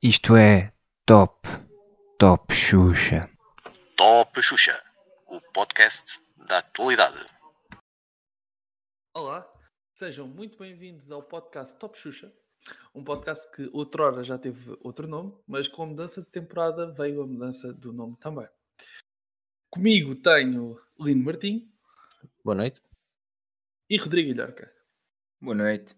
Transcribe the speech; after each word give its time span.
Isto 0.00 0.36
é 0.36 0.72
Top, 1.04 1.48
Top 2.16 2.54
Xuxa. 2.54 3.28
Top 3.96 4.40
Xuxa, 4.40 4.80
o 5.26 5.40
podcast 5.52 6.22
da 6.46 6.58
atualidade. 6.58 7.26
Olá, 9.14 9.52
sejam 9.94 10.28
muito 10.28 10.56
bem-vindos 10.56 11.10
ao 11.10 11.24
podcast 11.24 11.76
Top 11.80 11.98
Xuxa, 11.98 12.32
um 12.94 13.02
podcast 13.02 13.50
que 13.50 13.68
outrora 13.72 14.22
já 14.22 14.38
teve 14.38 14.78
outro 14.80 15.08
nome, 15.08 15.36
mas 15.44 15.66
com 15.66 15.82
a 15.82 15.86
mudança 15.86 16.22
de 16.22 16.28
temporada 16.28 16.92
veio 16.92 17.20
a 17.20 17.26
mudança 17.26 17.72
do 17.72 17.92
nome 17.92 18.16
também. 18.20 18.48
Comigo 19.70 20.14
tenho 20.14 20.80
Lino 21.00 21.24
Martim 21.24 21.68
Boa 22.44 22.54
noite. 22.54 22.80
E 23.90 23.96
Rodrigo 23.96 24.30
Ilharca. 24.30 24.72
Boa 25.42 25.56
noite. 25.56 25.96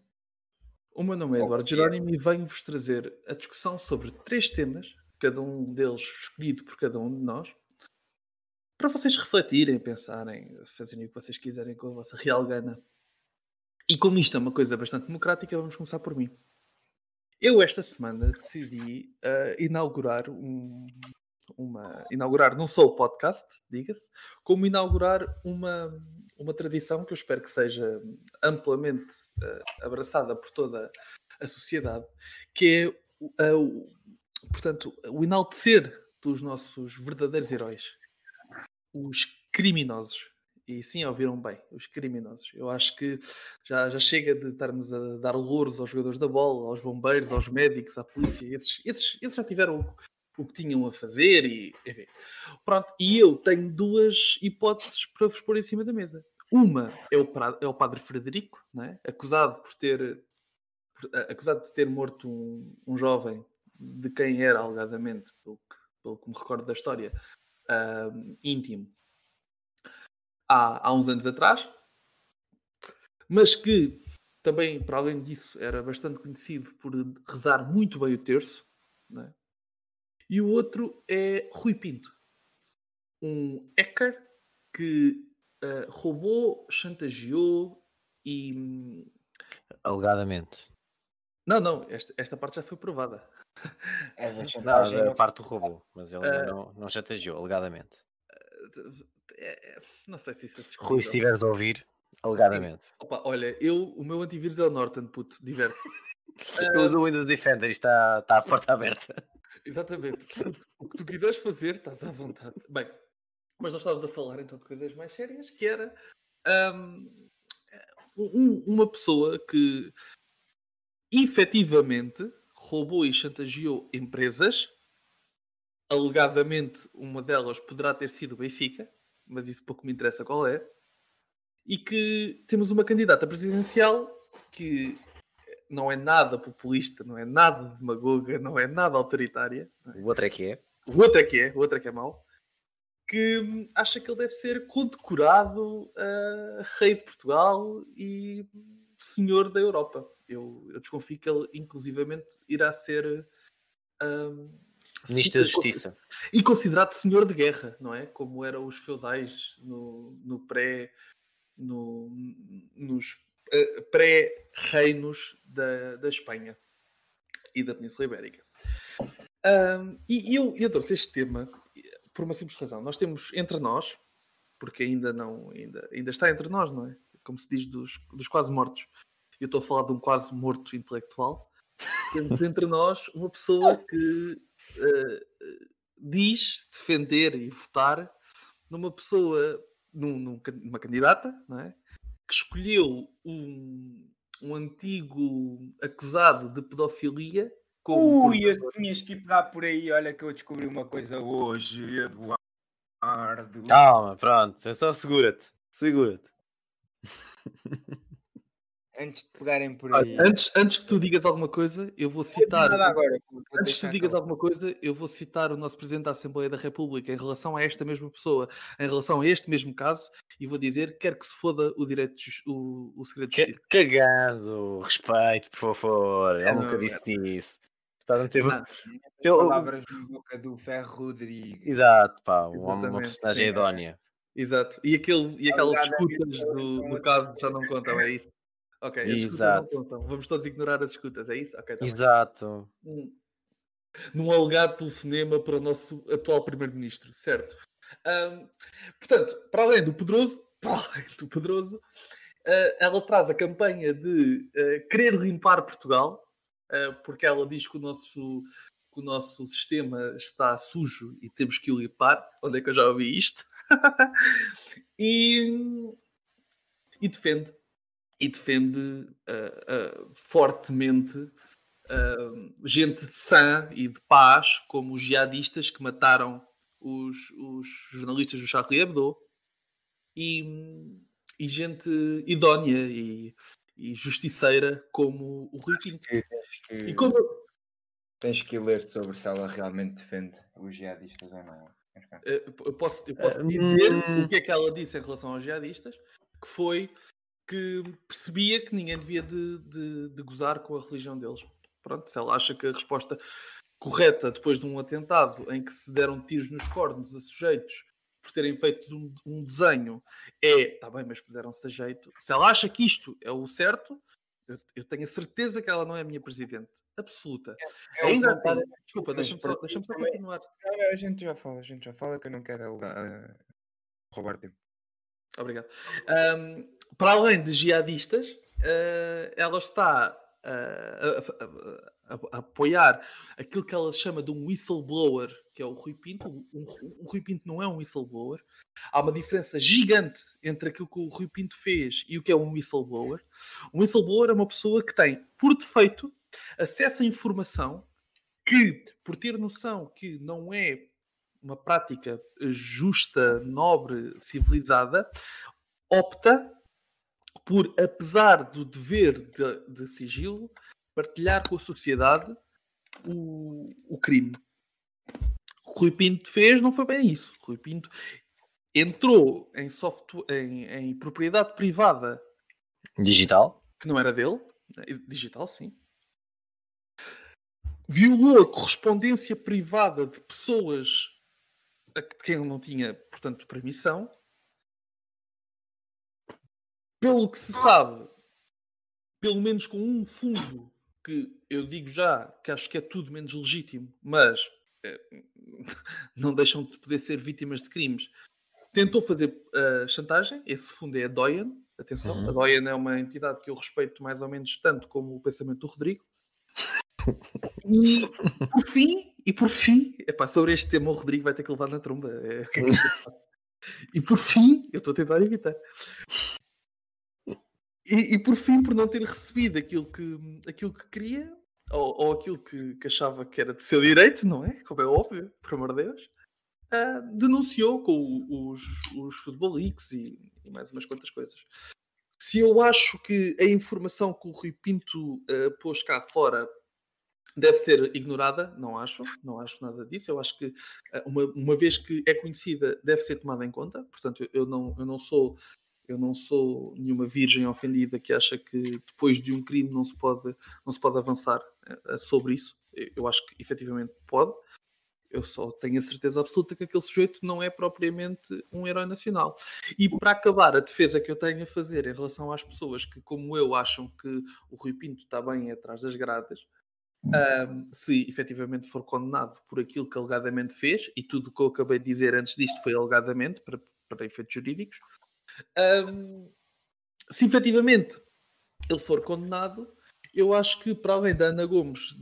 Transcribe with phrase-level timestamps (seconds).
[0.94, 5.42] O meu nome é Eduardo Jerónimo e venho-vos trazer a discussão sobre três temas, cada
[5.42, 7.54] um deles escolhido por cada um de nós,
[8.78, 12.82] para vocês refletirem, pensarem, fazerem o que vocês quiserem com a vossa real gana.
[13.86, 16.30] E como isto é uma coisa bastante democrática, vamos começar por mim.
[17.38, 20.86] Eu esta semana decidi ah, inaugurar um,
[21.58, 24.10] uma inaugurar não só o podcast, diga-se,
[24.42, 25.92] como inaugurar uma,
[26.42, 28.00] uma tradição que eu espero que seja
[28.42, 30.90] amplamente ah, abraçada por toda
[31.40, 32.04] a sociedade,
[32.54, 32.92] que
[33.38, 33.92] é a- o,
[34.50, 37.92] portanto, o enaltecer dos nossos verdadeiros heróis,
[38.92, 40.30] os criminosos.
[40.68, 42.48] E sim, ouviram bem, os criminosos.
[42.54, 43.18] Eu acho que
[43.64, 47.48] já, já chega de estarmos a dar louros aos jogadores da bola, aos bombeiros, aos
[47.48, 48.46] médicos, à polícia.
[48.54, 52.06] Esses, esses, esses já tiveram o, o que tinham a fazer e enfim.
[52.64, 56.24] Pronto, e eu tenho duas hipóteses para vos pôr em cima da mesa.
[56.52, 58.98] Uma é o, é o padre Frederico, é?
[59.08, 60.22] acusado por ter
[61.30, 63.44] acusado de ter morto um, um jovem
[63.74, 67.10] de quem era alegadamente, pelo que, pelo que me recordo da história,
[67.68, 68.10] ah,
[68.44, 68.92] íntimo
[70.48, 71.66] há, há uns anos atrás,
[73.28, 74.04] mas que
[74.42, 76.92] também, para além disso, era bastante conhecido por
[77.26, 78.66] rezar muito bem o terço.
[79.16, 79.32] é?
[80.28, 82.14] E o outro é Rui Pinto,
[83.22, 84.30] um hacker
[84.74, 85.31] que
[85.62, 87.82] ah, roubou, chantageou
[88.24, 89.04] e.
[89.84, 90.70] Alegadamente.
[91.46, 93.22] Não, não, esta, esta parte já foi provada.
[94.16, 95.00] É Não, chantagem.
[95.00, 96.44] a não- parte do robô, mas ele Ah.
[96.46, 97.98] não, não chantageou, alegadamente.
[99.38, 101.84] É, é, não sei se isso é Rui, se estiveres a ouvir,
[102.22, 102.84] alegadamente.
[103.00, 105.76] Opa, olha, eu, o meu antivírus é o Norton, puto, diverte.
[106.74, 109.14] Eu uso o Windows Defender, isto está, está a porta aberta.
[109.64, 110.26] Exatamente.
[110.26, 112.54] Portanto, O que tu quiseres fazer, estás à vontade.
[112.68, 112.86] Bem,
[113.62, 115.94] mas nós estávamos a falar então de coisas mais sérias, que era
[116.74, 117.28] hum,
[118.16, 119.92] um- uma pessoa que
[121.12, 124.68] efetivamente roubou e chantageou empresas.
[125.88, 128.90] Alegadamente, uma delas poderá ter sido o Benfica,
[129.26, 130.66] mas isso pouco me interessa qual é.
[131.64, 134.10] E que temos uma candidata presidencial
[134.50, 134.98] que
[135.70, 139.70] não é nada populista, não é nada demagoga, não é nada autoritária.
[139.94, 140.62] O outro é que é.
[140.86, 142.21] O outro é que é, o outro é que é mau.
[143.12, 148.46] Que acha que ele deve ser condecorado a rei de Portugal e
[148.96, 150.10] senhor da Europa.
[150.26, 153.28] Eu, eu desconfio que ele, inclusivamente, irá ser.
[154.02, 154.50] hum,
[155.10, 155.98] Ministro da Justiça.
[156.32, 158.06] E considerado senhor de guerra, não é?
[158.06, 160.90] Como eram os feudais no, no pré.
[161.58, 162.10] No,
[162.74, 163.18] nos
[163.52, 166.56] eh, pré-reinos da, da Espanha
[167.54, 168.42] e da Península Ibérica.
[169.44, 171.50] Ahm, e eu, eu trouxe este tema
[172.14, 172.82] por uma simples razão.
[172.82, 173.96] Nós temos entre nós,
[174.58, 176.96] porque ainda não ainda, ainda está entre nós, não é?
[177.24, 178.86] Como se diz dos, dos quase mortos.
[179.40, 181.50] Eu estou a falar de um quase morto intelectual.
[182.12, 184.40] Temos entre nós uma pessoa que
[184.78, 185.26] eh,
[185.96, 188.12] diz defender e votar
[188.70, 189.60] numa pessoa,
[189.92, 191.74] num- numa candidata, não é?
[192.28, 194.08] Que escolheu um,
[194.40, 199.90] um antigo acusado de pedofilia como Ui, eu tinhas que ir pegar por aí.
[199.90, 202.36] Olha que eu descobri uma coisa hoje, Eduardo.
[203.68, 204.68] Calma, pronto.
[204.68, 205.46] é Só segura-te.
[205.70, 206.30] Segura-te.
[208.98, 210.16] Antes de pegarem por Olha, aí.
[210.28, 212.68] Antes, antes que tu digas alguma coisa, eu vou citar.
[212.70, 213.18] nada agora.
[213.32, 214.18] vou Antes que tu digas cá.
[214.18, 217.62] alguma coisa, eu vou citar o nosso Presidente da Assembleia da República em relação a
[217.64, 221.34] esta mesma pessoa, em relação a este mesmo caso, e vou dizer: quer que se
[221.34, 223.66] foda o, direito, de o, o segredo de Que- justiça.
[223.68, 224.78] Cagado.
[224.80, 226.40] Respeito, por favor.
[226.40, 227.58] É, Eu nunca não, disse isso.
[228.02, 228.44] Estás a meter.
[228.44, 228.64] Não,
[229.22, 231.66] Eu- Palavras na boca do Ferro Rodrigues.
[231.66, 232.48] Exato, pá.
[232.48, 233.50] um- Uma Exatamente, personagem sim.
[233.50, 233.98] idónea.
[234.34, 234.80] exato.
[234.82, 238.28] E, aquele, e aquelas Alegadamente, escutas do, no caso já não contam, é isso?
[238.80, 239.68] Ok, as escutas não Exato.
[239.76, 240.02] contam.
[240.06, 241.56] Vamos todos ignorar as escutas, é isso?
[241.58, 241.84] Ok, tá.
[241.84, 242.68] Exato.
[242.84, 243.12] um-
[244.14, 247.54] num alegado telefonema para o nosso atual primeiro-ministro, certo?
[248.06, 248.48] Ahm,
[248.98, 251.78] portanto, para além do poderoso, para além do poderoso,
[252.46, 256.24] ah, ela traz a campanha de ah, querer limpar Portugal,
[257.04, 258.42] porque ela diz que o nosso
[258.92, 262.22] que o nosso sistema está sujo e temos que o limpar.
[262.42, 263.42] Onde é que eu já ouvi isto?
[264.98, 265.94] e,
[267.00, 267.54] e defende.
[268.20, 271.30] e defende ah, ah, fortemente
[271.88, 276.46] ah, gente sã e de paz, como os jihadistas que mataram
[276.78, 279.16] os, os jornalistas do Charlie Hebdo
[280.16, 280.98] e,
[281.38, 281.88] e gente
[282.26, 283.34] idónea e,
[283.76, 286.06] e justiceira como o Rui Pinto.
[286.06, 287.12] Que tens, que, E como,
[288.20, 291.70] tens que ler sobre se ela realmente defende os jihadistas ou não.
[292.24, 294.24] Eh, Eu posso, eu posso Eh, dizer hum.
[294.24, 295.94] o que é que ela disse em relação aos jihadistas,
[296.40, 296.90] que foi
[297.48, 301.44] que percebia que ninguém devia de, de- de gozar com a religião deles.
[301.82, 303.18] Pronto, se ela acha que a resposta
[303.78, 307.84] correta depois de um atentado em que se deram tiros nos cornos a sujeitos
[308.22, 310.02] por terem feito um, um desenho
[310.40, 312.12] é, está bem, mas puseram-se a jeito.
[312.18, 314.00] Se ela acha que isto é o certo,
[314.48, 316.70] eu, eu tenho a certeza que ela não é a minha presidente.
[316.96, 317.56] Absoluta.
[317.98, 320.40] É um Ainda assim, desculpa, deixa-me só, deixa só continuar.
[320.64, 323.34] Não, a gente já fala, a gente já fala que eu não quero eh,
[324.12, 324.56] roubar tempo.
[325.38, 325.66] Obrigado.
[326.06, 331.91] Ahm, para além de jihadistas, eh, ela está ah,
[332.32, 333.00] apoiar
[333.36, 336.28] aquilo que ela chama de um whistleblower, que é o Rui Pinto.
[336.28, 338.42] Um, um- o Rui Pinto não é um whistleblower.
[338.90, 342.36] Há uma diferença gigante entre aquilo que o Rui Pinto fez e o que é
[342.36, 343.22] um whistleblower.
[343.72, 346.12] Um whistleblower é uma pessoa que tem, por defeito,
[346.58, 347.86] acesso à informação
[348.44, 350.86] que, por ter noção que não é
[351.42, 355.08] uma prática justa, nobre, civilizada,
[355.90, 356.50] opta
[357.44, 360.50] por, apesar do dever de, de sigilo,
[360.94, 362.34] partilhar com a sociedade
[363.06, 364.32] o, o crime.
[365.64, 367.34] O que Rui Pinto fez não foi bem isso.
[367.42, 367.90] Rui Pinto
[368.74, 372.22] entrou em, software, em, em propriedade privada
[372.98, 373.64] Digital?
[373.80, 374.40] que não era dele,
[375.08, 375.76] digital sim,
[377.88, 381.10] violou a correspondência privada de pessoas
[381.94, 384.10] a de quem ele não tinha, portanto, permissão.
[387.00, 388.08] Pelo que se sabe,
[389.20, 390.72] pelo menos com um fundo
[391.04, 394.40] que eu digo já que acho que é tudo menos legítimo, mas
[394.84, 395.00] eh,
[396.16, 398.10] não deixam de poder ser vítimas de crimes.
[398.72, 402.28] Tentou fazer eh, chantagem, esse fundo é a Doyen, atenção, Uhum.
[402.28, 405.60] a Doyen é uma entidade que eu respeito mais ou menos tanto como o pensamento
[405.60, 406.04] do Rodrigo.
[407.66, 408.06] E
[408.48, 411.68] por fim, e por fim, epá, sobre este tema o Rodrigo vai ter que levar
[411.68, 412.10] na tromba.
[412.10, 413.22] é, é
[413.94, 415.54] e por fim, eu estou a tentar evitar.
[417.92, 420.18] E, e por fim, por não ter recebido aquilo que,
[420.48, 421.30] aquilo que queria,
[421.70, 424.62] ou, ou aquilo que, que achava que era do seu direito, não é?
[424.64, 426.10] Como é óbvio, por amor de Deus,
[426.70, 428.62] ah, denunciou com o- os,
[428.96, 431.34] os e, e mais umas quantas coisas.
[432.18, 436.48] Se eu acho que a informação que o Rui Pinto ah, pôs cá fora
[437.36, 440.10] deve ser ignorada, não acho, não acho nada disso.
[440.10, 440.54] Eu acho que
[440.94, 443.84] ah, uma, uma vez que é conhecida, deve ser tomada em conta.
[443.84, 445.36] Portanto, eu não, eu não sou
[445.92, 449.94] eu não sou nenhuma virgem ofendida que acha que depois de um crime não se
[449.96, 450.34] pode,
[450.64, 452.56] não se pode avançar eh, sobre isso.
[452.96, 454.32] Eu acho que efetivamente pode.
[455.10, 459.34] Eu só tenho a certeza absoluta que aquele sujeito não é propriamente um herói nacional.
[459.78, 462.98] E para acabar, a defesa que eu tenho a fazer em relação às pessoas que,
[463.02, 466.40] como eu, acham que o Rui Pinto está bem atrás das grades,
[467.14, 471.48] ahm, se efetivamente for condenado por aquilo que alegadamente fez, e tudo o que eu
[471.48, 473.60] acabei de dizer antes disto foi alegadamente, para,
[473.90, 474.78] para efeitos jurídicos,
[475.56, 476.28] ahm,
[477.10, 478.00] se efetivamente
[478.68, 479.72] ele for condenado,
[480.14, 481.96] eu acho que para além da Ana Gomes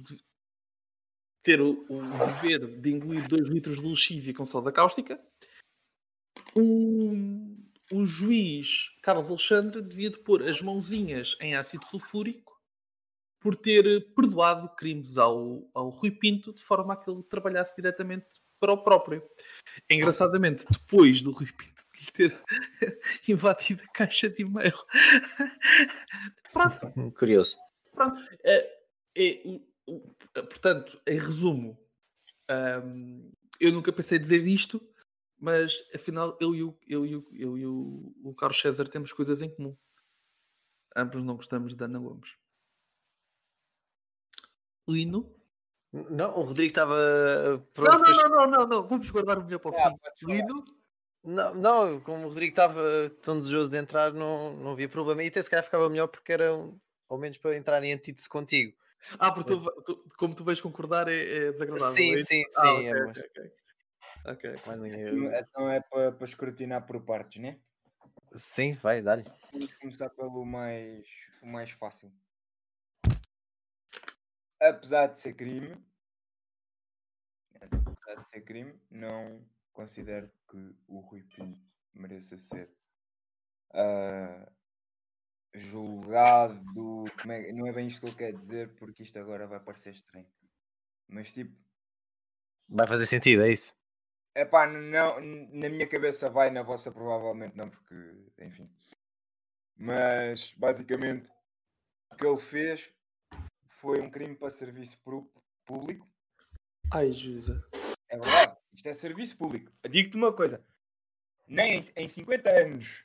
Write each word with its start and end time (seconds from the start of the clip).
ter 1.43 1.61
o, 1.61 1.87
o 1.89 2.03
dever 2.27 2.81
de 2.81 2.91
engolir 2.91 3.27
2 3.29 3.49
litros 3.49 3.81
de 3.81 3.87
lexívia 3.87 4.35
com 4.35 4.45
soda 4.45 4.71
cáustica, 4.71 5.21
o, 6.55 7.13
o 7.93 8.05
juiz 8.05 8.91
Carlos 9.03 9.31
Alexandre 9.31 9.81
devia 9.81 10.11
de 10.11 10.19
pôr 10.19 10.43
as 10.43 10.61
mãozinhas 10.61 11.37
em 11.41 11.55
ácido 11.55 11.85
sulfúrico 11.87 12.61
por 13.41 13.57
ter 13.57 14.13
perdoado 14.15 14.69
crimes 14.77 15.17
ao, 15.17 15.69
ao 15.73 15.89
Rui 15.89 16.11
Pinto 16.11 16.53
de 16.53 16.63
forma 16.63 16.93
a 16.93 16.97
que 16.97 17.11
ele 17.11 17.23
trabalhasse 17.23 17.75
diretamente 17.75 18.27
para 18.61 18.73
o 18.73 18.85
próprio. 18.85 19.23
Engraçadamente, 19.89 20.65
depois 20.71 21.23
do 21.23 21.33
Rui 21.33 21.47
Pinto 21.53 21.83
lhe 21.95 22.13
ter 22.13 22.45
invadido 23.29 23.83
a 23.85 23.89
caixa 23.93 24.29
de 24.29 24.43
e-mail. 24.43 24.75
Pronto, 26.53 27.13
Curioso. 27.13 27.57
Pronto. 27.93 28.21
É, 28.45 28.81
é, 29.17 29.43
o- 29.87 30.01
portanto, 30.35 31.01
em 31.07 31.19
resumo, 31.19 31.79
ahm, 32.49 33.31
eu 33.59 33.73
nunca 33.73 33.93
pensei 33.93 34.19
dizer 34.19 34.47
isto, 34.47 34.81
mas 35.39 35.75
afinal 35.95 36.37
eu 36.41 36.55
e, 36.55 36.63
o, 36.63 36.79
eu 36.87 37.07
e, 37.07 37.17
o, 37.17 37.29
eu 37.33 37.59
e 37.59 37.67
o, 37.67 38.15
o 38.23 38.35
Carlos 38.35 38.61
César 38.61 38.87
temos 38.89 39.13
coisas 39.13 39.43
em 39.43 39.55
comum. 39.55 39.77
Ambos 40.97 41.23
não 41.23 41.37
gostamos 41.37 41.75
de 41.75 41.85
Ana 41.85 41.99
Gomes. 41.99 42.31
Lino? 44.89 45.35
Não, 45.93 46.39
o 46.39 46.43
Rodrigo 46.43 46.69
estava 46.71 46.95
Não, 46.95 47.59
pronto. 47.75 47.99
não, 47.99 48.03
para- 48.03 48.29
não, 48.29 48.47
não, 48.47 48.47
não, 48.51 48.67
não, 48.67 48.89
vamos 48.89 49.11
guardar 49.11 49.39
o 49.39 49.45
melhor 49.45 49.59
para 49.59 49.71
o 49.71 49.75
Ah, 49.77 49.93
fim. 50.17 50.27
Lino? 50.27 50.65
Não, 51.23 51.55
não, 51.55 52.01
como 52.01 52.27
o 52.27 52.29
Rodrigo 52.29 52.53
estava 52.53 53.11
tão 53.23 53.41
desejoso 53.41 53.71
de 53.71 53.77
entrar, 53.77 54.13
não, 54.13 54.55
não 54.57 54.73
havia 54.73 54.89
problema. 54.89 55.23
E 55.23 55.29
até 55.29 55.43
se 55.43 55.51
calhar 55.51 55.65
ficava 55.65 55.89
melhor 55.91 56.07
porque 56.07 56.33
era, 56.33 56.55
um- 56.55 56.79
ao 57.09 57.19
menos 57.19 57.37
para 57.39 57.57
entrar 57.57 57.83
em 57.83 57.93
antítese 57.93 58.29
contigo. 58.29 58.77
Ah, 59.19 59.33
porque 59.33 59.53
tu, 59.55 59.83
tu- 59.83 60.05
como 60.17 60.35
tu 60.35 60.45
vais 60.45 60.61
concordar 60.61 61.09
é, 61.09 61.49
é 61.49 61.53
desagradável. 61.53 61.95
Sim, 61.95 62.13
é 62.15 62.17
sim, 62.25 62.43
Ah, 62.57 62.61
sim, 62.61 62.69
ok, 62.69 62.87
é, 62.89 63.05
mas- 63.05 63.19
ok. 63.19 63.53
Ok. 64.27 64.55
Mas 64.67 64.81
ninguém- 64.81 65.33
Então 65.41 65.69
é 65.71 65.81
para, 65.81 66.13
para 66.13 66.27
escrutinar 66.27 66.87
por 66.87 67.01
partes, 67.03 67.41
né? 67.43 67.59
Sim, 68.33 68.73
vai, 68.75 69.03
dá-lhe. 69.03 69.25
Vamos 69.53 69.75
começar 69.75 70.09
pelo 70.11 70.45
mais, 70.45 71.05
o 71.43 71.47
mais 71.47 71.71
fácil. 71.73 72.13
Apesar 74.61 75.07
de 75.09 75.21
ser 75.21 75.35
crime, 75.35 75.77
apesar 77.61 78.23
de 78.23 78.29
ser 78.29 78.43
crime, 78.43 78.79
não 78.91 79.45
considero 79.73 80.31
que 80.51 80.75
o 80.87 81.01
Rui 81.01 81.23
Pinto 81.23 81.61
mereça 81.95 82.37
ser 82.37 82.71
ah, 83.73 84.53
julgado. 85.55 87.05
é- 87.29 87.53
não 87.53 87.67
é 87.67 87.73
bem 87.73 87.89
isto 87.89 88.01
que 88.01 88.09
eu 88.13 88.17
quero 88.17 88.39
dizer, 88.39 88.75
porque 88.77 89.03
isto 89.03 89.19
agora 89.19 89.47
vai 89.47 89.61
parecer 89.61 89.91
estranho. 89.91 90.27
Mas 91.09 91.33
tipo, 91.33 91.57
Vai 92.69 92.87
fazer 92.87 93.07
sentido, 93.07 93.43
é 93.43 93.51
isso? 93.51 93.75
é 94.35 94.45
pá, 94.45 94.67
não, 94.67 95.21
na 95.21 95.69
minha 95.69 95.89
cabeça 95.89 96.31
vai, 96.31 96.51
na 96.51 96.63
vossa 96.63 96.91
provavelmente 96.93 97.57
não, 97.57 97.69
porque, 97.69 97.95
enfim. 98.41 98.71
Mas 99.77 100.53
basicamente 100.57 101.29
o 102.13 102.17
que 102.17 102.27
ele 102.27 102.37
fez 102.37 102.93
foi 103.81 104.01
um 104.01 104.11
crime 104.11 104.37
para 104.37 104.51
serviço 104.51 104.99
público. 105.65 106.09
Ai, 106.93 107.11
Jesus. 107.13 107.63
É 108.09 108.19
verdade, 108.19 108.57
isto 108.73 108.87
é 108.89 108.95
serviço 108.95 109.37
público. 109.37 109.73
Digo-te 109.89 110.17
uma 110.17 110.33
coisa: 110.33 110.65
nem 111.47 111.79
em, 111.81 111.93
em 111.97 112.09
50 112.09 112.51
anos 112.51 113.05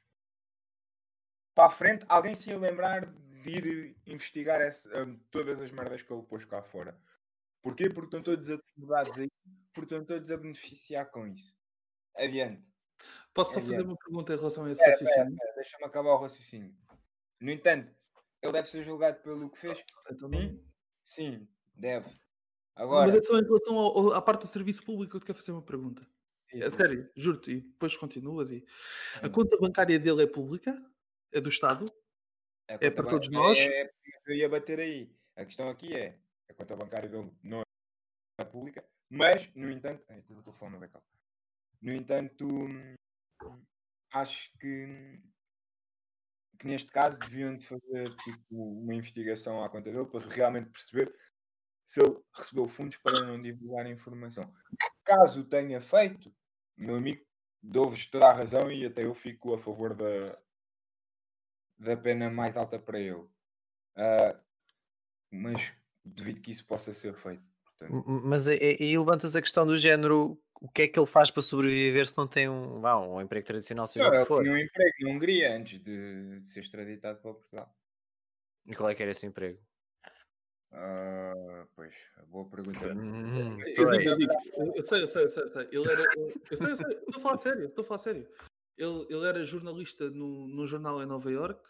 para 1.54 1.68
a 1.68 1.70
frente 1.76 2.06
alguém 2.10 2.36
se 2.36 2.50
ia 2.50 2.58
lembrar 2.58 3.06
de 3.06 3.50
ir 3.50 3.96
investigar 4.06 4.60
essa- 4.60 5.04
hum, 5.04 5.20
todas 5.32 5.62
as 5.62 5.72
merdas 5.72 6.02
que 6.02 6.12
ele 6.12 6.24
pôs 6.24 6.44
cá 6.46 6.62
fora. 6.64 7.00
Porquê? 7.62 7.90
Porque 7.90 8.08
estão 8.08 8.22
todos 8.22 8.50
advogados 8.50 9.18
aí, 9.18 9.30
porque 9.74 9.94
estão 9.94 10.06
todos 10.06 10.30
a 10.32 10.38
beneficiar 10.38 11.06
com 11.10 11.26
isso. 11.28 11.56
Adiante. 12.16 12.64
Posso 13.34 13.54
só 13.54 13.60
É, 13.60 13.64
fazer 13.64 13.82
é. 13.82 13.84
uma 13.84 13.98
pergunta 13.98 14.34
em 14.34 14.38
relação 14.38 14.66
a 14.66 14.72
esse 14.72 14.82
espera, 14.82 15.12
raciocínio? 15.12 15.38
Deixa-me 15.56 15.84
acabar 15.86 16.10
o 16.12 16.18
raciocínio. 16.22 16.76
No 17.40 17.52
entanto, 17.52 17.94
ele 18.42 18.52
deve 18.54 18.70
ser 18.70 18.82
julgado 18.84 19.22
pelo 19.22 19.50
que 19.50 19.60
fez? 19.60 19.84
Não- 20.20 20.60
Sim, 21.04 21.48
deve. 21.76 22.10
Agora, 22.76 23.06
Mas 23.08 23.16
é 23.16 23.22
só 23.22 23.38
em 23.40 23.44
relação 23.44 23.78
ao- 23.78 24.12
à 24.14 24.22
parte 24.22 24.42
do 24.42 24.48
serviço 24.48 24.84
público 24.84 25.12
que 25.12 25.16
eu 25.18 25.20
te 25.22 25.26
quero 25.26 25.38
fazer 25.38 25.52
uma 25.52 25.62
pergunta. 25.62 26.06
É 26.54 26.70
sério, 26.70 27.10
juro-te, 27.16 27.52
e 27.52 27.62
depois 27.62 27.98
continuas 27.98 28.50
e. 28.52 28.66
A 29.22 29.30
conta 29.30 29.58
bancária 29.58 30.00
dele 30.00 30.24
é 30.24 30.28
pública? 30.28 30.74
É 31.32 31.42
do 31.42 31.50
Estado? 31.50 31.86
é 32.68 32.90
para 32.90 33.08
todos 33.10 33.30
nós? 33.30 33.58
É, 33.60 33.82
é, 33.84 33.94
eu 34.28 34.36
ia 34.36 34.50
bater 34.50 34.80
aí. 34.80 35.14
A 35.36 35.44
questão 35.46 35.70
aqui 35.70 35.94
é: 35.94 36.18
a 36.50 36.54
conta 36.54 36.76
bancária 36.76 37.10
dele 37.10 37.32
não 37.44 37.62
é 38.40 38.46
pública, 38.46 38.86
mas, 39.10 39.54
no 39.54 39.70
entanto. 39.70 40.04
Ai, 40.10 40.24
o 40.30 40.42
telefone 40.42 40.78
vai 40.78 40.88
cá. 40.90 41.02
No 41.82 41.94
entanto, 41.94 42.48
hum, 42.48 42.96
acho 44.14 44.50
que, 44.60 45.20
que 46.60 46.68
neste 46.68 46.92
caso 46.92 47.20
deviam 47.20 47.58
de 47.58 47.68
fazer 47.68 48.16
tipo, 48.16 48.44
uma 48.52 48.94
investigação 48.94 49.64
à 49.64 49.70
conta 49.70 49.92
dele 49.92 50.06
para 50.06 50.28
realmente 50.28 50.70
perceber 50.70 51.14
se 51.86 52.02
ele 52.02 52.18
recebeu 52.34 52.68
fundos 52.68 52.98
para 52.98 53.22
não 53.22 53.42
divulgar 53.42 53.90
informação. 53.90 54.52
Caso 55.04 55.44
tenha 55.44 55.82
feito, 55.82 56.34
meu 56.76 56.96
amigo, 56.96 57.24
dou-vos 57.62 58.06
toda 58.08 58.28
a 58.28 58.34
razão 58.34 58.72
e 58.72 58.86
até 58.86 59.06
eu 59.06 59.14
fico 59.14 59.54
a 59.54 59.60
favor 59.60 59.94
da, 59.94 60.38
da 61.78 61.98
pena 61.98 62.30
mais 62.30 62.58
alta 62.58 62.80
para 62.80 63.00
ele. 63.00 63.28
Ah, 63.96 64.40
mas 65.32 65.74
duvido 66.04 66.42
que 66.42 66.52
isso 66.52 66.66
possa 66.66 66.94
ser 66.94 67.16
feito. 67.16 67.44
Portanto, 67.64 68.06
Mas 68.24 68.48
aí 68.48 68.98
levantas 68.98 69.36
a 69.36 69.42
questão 69.42 69.66
do 69.66 69.78
género: 69.78 70.42
o 70.62 70.70
que 70.70 70.84
é 70.84 70.88
que 70.88 70.98
ele 71.00 71.06
faz 71.06 71.30
para 71.30 71.42
sobreviver 71.42 72.08
se 72.08 72.18
não 72.18 72.28
tem 72.28 72.50
um, 72.50 72.80
vá, 72.80 72.98
um 73.00 73.22
emprego 73.22 73.46
tradicional, 73.46 73.88
seja 73.88 74.10
não, 74.10 74.16
o 74.18 74.22
que 74.22 74.26
for? 74.28 74.42
tinha 74.44 74.54
um 74.54 74.58
emprego 74.58 74.94
na 75.02 75.10
Hungria 75.12 75.56
antes 75.56 75.80
de, 75.80 76.40
de 76.40 76.50
ser 76.50 76.62
extraditado 76.62 77.20
para 77.20 77.34
Portugal. 77.34 77.76
E 78.66 78.76
qual 78.76 78.90
é 78.90 78.96
que 78.96 79.02
era 79.04 79.12
esse 79.12 79.26
emprego? 79.26 79.60
Ah, 80.72 81.66
pois, 81.76 81.94
boa 82.28 82.46
pergunta. 82.50 82.94
Hum, 82.94 83.60
Eu, 83.78 83.94
eu, 83.94 84.18
eu- 84.20 84.74
eu 84.76 84.84
sei, 84.86 85.02
eu 85.04 85.08
sei, 85.08 85.24
eu 85.24 85.30
sei, 85.30 85.44
eu 85.44 85.48
sei. 85.48 85.68
Ele 85.72 85.88
era. 85.92 86.02
Eu, 86.18 86.34
eu 86.52 86.58
sei, 86.58 86.72
eu 86.72 86.78
sei, 86.78 86.86
estou 86.98 87.18
a 87.18 87.20
falar 87.22 87.40
sério, 87.40 87.66
estou 87.68 87.82
a 87.84 87.86
falar 87.88 87.98
sério. 88.00 88.28
Ele, 88.78 89.06
ele 89.10 89.26
era 89.26 89.46
jornalista 89.46 90.10
no, 90.10 90.48
num 90.48 90.66
jornal 90.66 91.02
em 91.02 91.06
Nova 91.06 91.32
York 91.32 91.62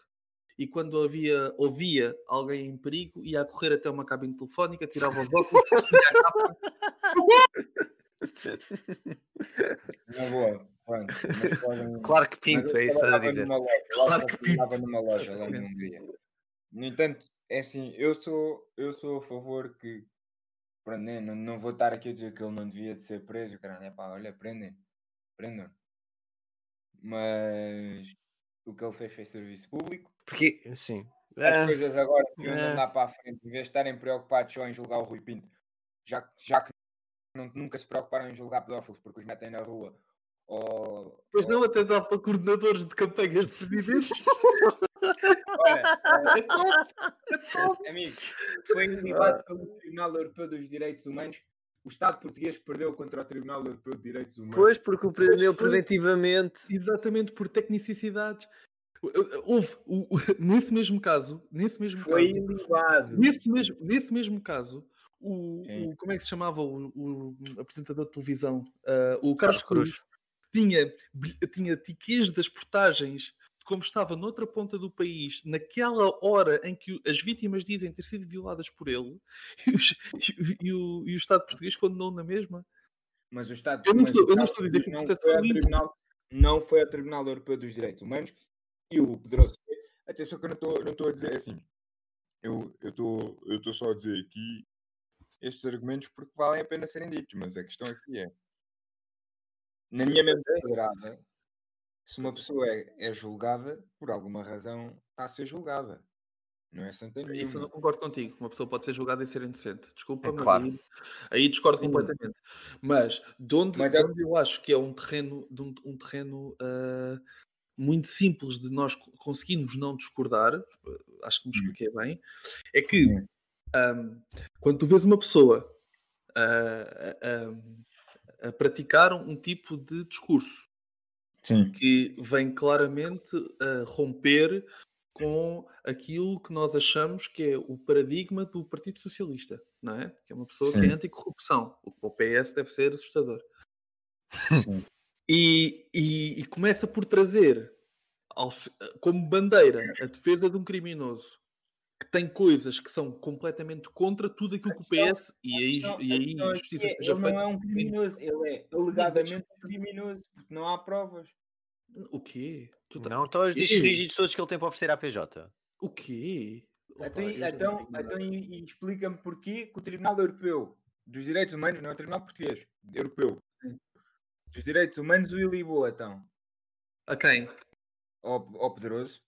e 0.57 0.65
quando 0.67 0.99
havia, 1.03 1.53
ouvia 1.57 2.15
alguém 2.27 2.65
em 2.65 2.77
perigo, 2.77 3.23
ia 3.23 3.41
a 3.41 3.45
correr 3.45 3.73
até 3.73 3.89
uma 3.89 4.05
cabine 4.05 4.35
telefónica, 4.35 4.87
tirava 4.87 5.21
os 5.21 5.31
óculos, 5.31 5.69
punha 5.69 5.83
a 6.09 6.23
capa. 6.23 6.57
Na 10.07 10.29
boa, 10.29 10.67
podem- 10.85 12.01
Claro 12.01 12.29
que 12.29 12.37
Pinto, 12.37 12.77
é 12.77 12.85
isso 12.85 12.99
que 12.99 13.05
estás 13.05 13.13
a 13.13 13.19
dizer. 13.19 13.45
loja, 13.47 13.83
Claro 13.93 14.25
que 14.27 14.37
Pinto, 14.37 14.77
numa 14.79 14.99
loja 14.99 15.35
lá. 15.35 15.47
No 16.71 16.85
entanto, 16.85 17.25
é 17.49 17.59
assim, 17.59 17.93
eu 17.97 18.15
sou, 18.21 18.71
eu 18.77 18.93
sou 18.93 19.17
a 19.17 19.21
favor 19.21 19.75
que 19.77 20.05
pronto, 20.83 21.01
não, 21.01 21.35
não 21.35 21.59
vou 21.59 21.71
estar 21.71 21.93
aqui 21.93 22.09
a 22.09 22.13
dizer 22.13 22.33
que 22.33 22.43
ele 22.43 22.51
não 22.53 22.67
devia 22.69 22.93
de 22.95 23.01
ser 23.01 23.25
preso, 23.25 23.57
caralho, 23.59 23.85
é 23.85 23.91
pá, 23.91 24.09
olha, 24.11 24.31
prendem, 24.33 24.75
prendam. 25.37 25.69
Mas 27.01 28.13
o 28.65 28.73
que 28.73 28.83
ele 28.83 28.93
fez 28.93 29.13
foi 29.13 29.25
serviço 29.25 29.69
público. 29.69 30.11
Porque, 30.25 30.75
sim. 30.75 31.07
As 31.37 31.57
Ah, 31.57 31.65
coisas 31.65 31.95
agora 31.97 32.23
deviam 32.37 32.55
de 32.55 32.61
é. 32.61 32.65
andar 32.71 32.87
para 32.87 33.09
a 33.09 33.13
frente, 33.13 33.39
em 33.45 33.49
vez 33.49 33.63
de 33.63 33.69
estarem 33.69 33.97
preocupados 33.99 34.53
só 34.53 34.65
em 34.67 34.73
julgar 34.73 34.99
o 34.99 35.03
Rui 35.03 35.19
Pinto, 35.21 35.49
já, 36.05 36.27
já 36.37 36.61
que 36.61 36.71
não- 37.35 37.51
nunca 37.53 37.77
se 37.77 37.85
preocuparam 37.85 38.29
em 38.29 38.35
julgar 38.35 38.61
pedófilos 38.61 38.99
porque 38.99 39.19
os 39.19 39.25
metem 39.25 39.49
na 39.49 39.61
rua. 39.61 39.95
Ou, 40.47 41.19
Pois 41.31 41.45
ou- 41.45 41.51
não, 41.51 41.63
até 41.63 41.83
dá 41.83 41.99
para 42.01 42.19
coordenadores 42.19 42.85
de 42.85 42.95
campanhas 42.95 43.47
de 43.47 43.53
presidentes. 43.55 44.23
Olha, 45.59 45.99
eh, 47.85 47.89
amigo, 47.89 48.15
foi 48.67 48.85
ilibado 48.85 49.43
pelo 49.43 49.65
Tribunal 49.77 50.15
Europeu 50.15 50.49
dos 50.49 50.69
Direitos 50.69 51.05
Humanos. 51.05 51.37
O 51.83 51.87
Estado 51.89 52.19
português 52.19 52.57
perdeu 52.57 52.93
contra 52.93 53.21
o 53.21 53.25
Tribunal 53.25 53.63
Europeu 53.63 53.93
de 53.95 54.01
Direitos 54.01 54.37
Humanos. 54.37 54.55
Pois, 54.55 54.77
porque 54.77 55.05
o 55.05 55.11
prendeu 55.11 55.53
preventivamente. 55.53 56.61
Exatamente 56.69 57.31
por 57.31 57.47
tecnicidades. 57.47 58.47
Houve, 59.45 59.75
nesse 60.39 60.73
mesmo 60.73 60.99
caso, 60.99 61.43
nesse 61.51 61.79
mesmo 61.79 61.99
foi 62.01 62.33
caso, 62.33 62.37
ilibado. 62.51 63.17
Nesse 63.17 63.51
mesmo, 63.51 63.77
nesse 63.79 64.11
mesmo 64.11 64.41
caso, 64.41 64.83
o, 65.19 65.63
o- 65.91 65.95
como 65.97 66.11
é 66.11 66.17
que 66.17 66.23
se 66.23 66.29
chamava 66.29 66.61
o, 66.61 66.87
o 66.95 67.37
apresentador 67.59 68.05
de 68.05 68.11
televisão? 68.11 68.63
Ah, 68.85 69.17
o 69.21 69.35
Carlos 69.35 69.61
Carlos 69.61 69.63
Cruz. 69.63 69.99
Cruz 69.99 70.15
tinha, 70.53 70.89
tinha 71.53 71.75
tickets 71.75 72.31
das 72.31 72.47
portagens 72.47 73.23
de 73.59 73.65
como 73.65 73.81
estava 73.81 74.15
noutra 74.15 74.45
ponta 74.47 74.77
do 74.77 74.89
país, 74.91 75.41
naquela 75.43 76.17
hora 76.25 76.61
em 76.63 76.73
que 76.75 77.01
as 77.05 77.21
vítimas 77.21 77.65
dizem 77.65 77.91
ter 77.91 78.03
sido 78.03 78.25
violadas 78.27 78.69
por 78.69 78.87
ele, 78.87 79.19
e, 79.67 79.71
os- 79.75 79.91
e- 80.29 80.57
e 80.67 80.73
o, 80.73 81.03
e 81.07 81.13
o 81.13 81.17
Estado 81.17 81.45
português 81.45 81.75
condenou 81.75 82.11
na 82.11 82.23
mesma. 82.23 82.65
Mas 83.31 83.49
o 83.49 83.53
Estado 83.53 83.83
Eu 83.85 83.93
não 83.93 84.03
estou- 84.03 84.29
eu 84.29 84.35
não 84.35 84.43
Estado 84.45 84.65
estou 84.65 84.65
a 84.65 84.67
dizer 84.69 84.83
que 84.83 84.89
o 84.89 84.93
não 84.93 84.99
processo 84.99 85.21
foi. 85.21 85.41
Tribunal, 85.49 85.97
não 86.31 86.61
foi 86.61 86.81
ao 86.81 86.87
Tribunal 86.89 87.27
Europeu 87.27 87.57
dos 87.57 87.73
Direitos 87.73 88.01
Humanos 88.01 88.31
e 88.91 89.01
o 89.01 89.17
Pedroso 89.17 89.55
foi. 89.65 89.75
Atenção 90.07 90.37
que 90.39 90.45
eu 90.45 90.49
não 90.49 90.53
estou, 90.55 90.83
não 90.85 90.91
estou 90.91 91.07
a 91.09 91.11
dizer 91.11 91.33
assim. 91.35 91.59
Eu 92.43 92.73
eu 92.81 92.89
estou 92.91 93.41
eu 93.47 93.57
estou 93.57 93.73
só 93.73 93.89
a 93.91 93.95
dizer 93.95 94.19
aqui 94.19 94.65
estes 95.47 95.65
argumentos 95.65 96.09
porque 96.09 96.31
valem 96.35 96.61
a 96.61 96.65
pena 96.65 96.87
serem 96.87 97.09
ditos, 97.09 97.33
mas 97.35 97.55
a 97.57 97.63
questão 97.63 97.87
aqui 97.87 98.17
é 98.17 98.31
na 99.91 100.05
minha 100.05 100.23
mente 100.23 100.43
quadrada, 100.61 101.19
se 102.03 102.19
uma 102.19 102.33
pessoa 102.33 102.67
é, 102.67 103.09
é 103.09 103.13
julgada, 103.13 103.83
por 103.99 104.11
alguma 104.11 104.43
razão 104.43 104.89
está 105.11 105.25
a 105.25 105.27
ser 105.27 105.45
julgada. 105.45 106.03
Não 106.71 106.83
é 106.83 106.91
santa 106.91 107.21
nenhuma. 107.21 107.41
Isso 107.41 107.57
eu 107.57 107.61
não 107.61 107.69
concordo 107.69 107.99
contigo. 107.99 108.35
Uma 108.39 108.49
pessoa 108.49 108.67
pode 108.69 108.83
ser 108.83 108.93
julgada 108.93 109.23
e 109.23 109.25
ser 109.25 109.41
inocente. 109.43 109.89
Desculpa, 109.93 110.27
É 110.27 110.31
mas 110.31 110.41
claro. 110.43 110.65
aí, 110.65 110.79
aí 111.31 111.47
discordo 111.47 111.79
Sim. 111.79 111.85
completamente. 111.85 112.35
Mas 112.81 113.21
de 113.39 113.55
onde, 113.55 113.79
Mas 113.79 113.93
é- 113.93 114.03
onde 114.03 114.21
eu 114.21 114.35
acho 114.35 114.61
que 114.61 114.73
é 114.73 114.77
um 114.77 114.93
terreno, 114.93 115.47
de 115.49 115.61
um, 115.61 115.73
um 115.85 115.97
terreno 115.97 116.55
ah, 116.61 117.17
muito 117.77 118.07
simples 118.07 118.59
de 118.59 118.69
nós 118.69 118.95
co- 118.95 119.11
conseguirmos 119.17 119.77
não 119.77 119.95
discordar, 119.95 120.53
acho 121.23 121.41
que 121.41 121.49
me 121.49 121.55
Hum. 121.55 121.59
expliquei 121.61 121.89
bem, 121.91 122.21
é 122.73 122.81
que 122.81 123.07
Ahm, 123.75 124.21
quando 124.61 124.79
tu 124.79 124.87
vês 124.87 125.03
uma 125.03 125.17
pessoa 125.19 125.69
ah, 126.35 127.15
a- 127.21 128.47
a- 128.47 128.47
a 128.49 128.51
praticar 128.51 129.11
um 129.13 129.35
tipo 129.35 129.75
de 129.77 130.03
discurso 130.05 130.65
Sim. 131.41 131.71
que 131.71 132.15
vem 132.19 132.53
claramente 132.53 133.31
a 133.61 133.83
romper 133.85 134.65
com 135.13 135.65
aquilo 135.85 136.39
que 136.41 136.51
nós 136.51 136.75
achamos 136.75 137.25
que 137.27 137.41
é 137.51 137.57
o 137.57 137.77
paradigma 137.77 138.43
do 138.45 138.65
Partido 138.65 138.99
Socialista, 138.99 139.61
não 139.81 139.95
é? 139.95 140.09
Que 140.25 140.33
é 140.33 140.35
uma 140.35 140.45
pessoa 140.45 140.73
que 140.73 140.79
Sim. 140.81 140.87
é 140.87 140.93
anticorrupção. 140.93 141.77
O 141.83 141.91
que 141.91 141.99
para 142.01 142.07
o 142.09 142.11
PS 142.11 142.53
deve 142.53 142.69
ser 142.69 142.93
assustador. 142.93 143.41
E, 145.29 145.87
e- 145.93 146.41
e 146.41 146.45
começa 146.45 146.85
por 146.85 147.05
trazer 147.05 147.73
ao 148.35 148.49
como 148.99 149.27
bandeira 149.27 149.93
a 150.01 150.05
defesa 150.05 150.49
de 150.49 150.57
um 150.57 150.63
criminoso 150.63 151.39
que 151.99 152.11
tem 152.11 152.27
coisas 152.27 152.79
que 152.79 152.91
são 152.91 153.11
completamente 153.11 153.89
contra 153.89 154.29
tudo 154.29 154.55
aquilo 154.55 154.75
que 154.75 154.81
o 154.81 154.85
PS 154.89 155.33
e 155.43 155.55
aí, 155.55 155.81
e 156.01 156.11
aí 156.13 156.35
justiça 156.37 156.87
é- 156.87 156.95
seja 156.97 157.11
ele 157.13 157.21
feita. 157.21 157.33
não 157.35 157.41
é 157.41 157.47
um 157.47 157.59
criminoso, 157.59 158.21
ele 158.21 158.49
é 158.49 158.67
alegadamente 158.73 159.47
um 159.57 159.59
criminoso, 159.61 160.29
porque 160.33 160.53
não 160.53 160.67
há 160.67 160.77
provas. 160.77 161.29
O 162.11 162.19
quê? 162.19 162.69
Tu 162.89 162.99
tá- 162.99 163.09
Não, 163.09 163.25
então 163.25 163.41
os 163.43 163.55
discos 163.55 163.79
rígidos 163.79 164.15
todos 164.15 164.35
que 164.35 164.41
ele 164.41 164.47
tem 164.47 164.59
para 164.59 164.67
oferecer 164.67 164.91
à 164.91 164.97
PJ. 164.97 165.49
O 165.81 165.89
quê? 165.89 166.67
Opa, 166.97 167.07
Então, 167.07 167.29
então, 167.29 167.87
então 167.97 168.19
e, 168.19 168.59
e 168.59 168.63
explica-me 168.65 169.17
porquê 169.17 169.67
que 169.67 169.79
o 169.79 169.81
Tribunal 169.81 170.17
Europeu 170.19 170.77
dos 171.05 171.23
Direitos 171.25 171.53
Humanos, 171.53 171.81
não 171.81 171.89
é 171.89 171.93
o 171.93 171.95
Tribunal 171.95 172.21
Português, 172.21 172.65
Europeu, 172.93 173.41
dos 174.47 174.63
Direitos 174.63 174.97
Humanos 174.97 175.31
o 175.31 175.39
ilibou, 175.39 175.87
então, 175.87 176.25
A 177.07 177.15
quem? 177.15 177.47
ao, 178.23 178.49
ao 178.61 178.73
Pedroso. 178.73 179.21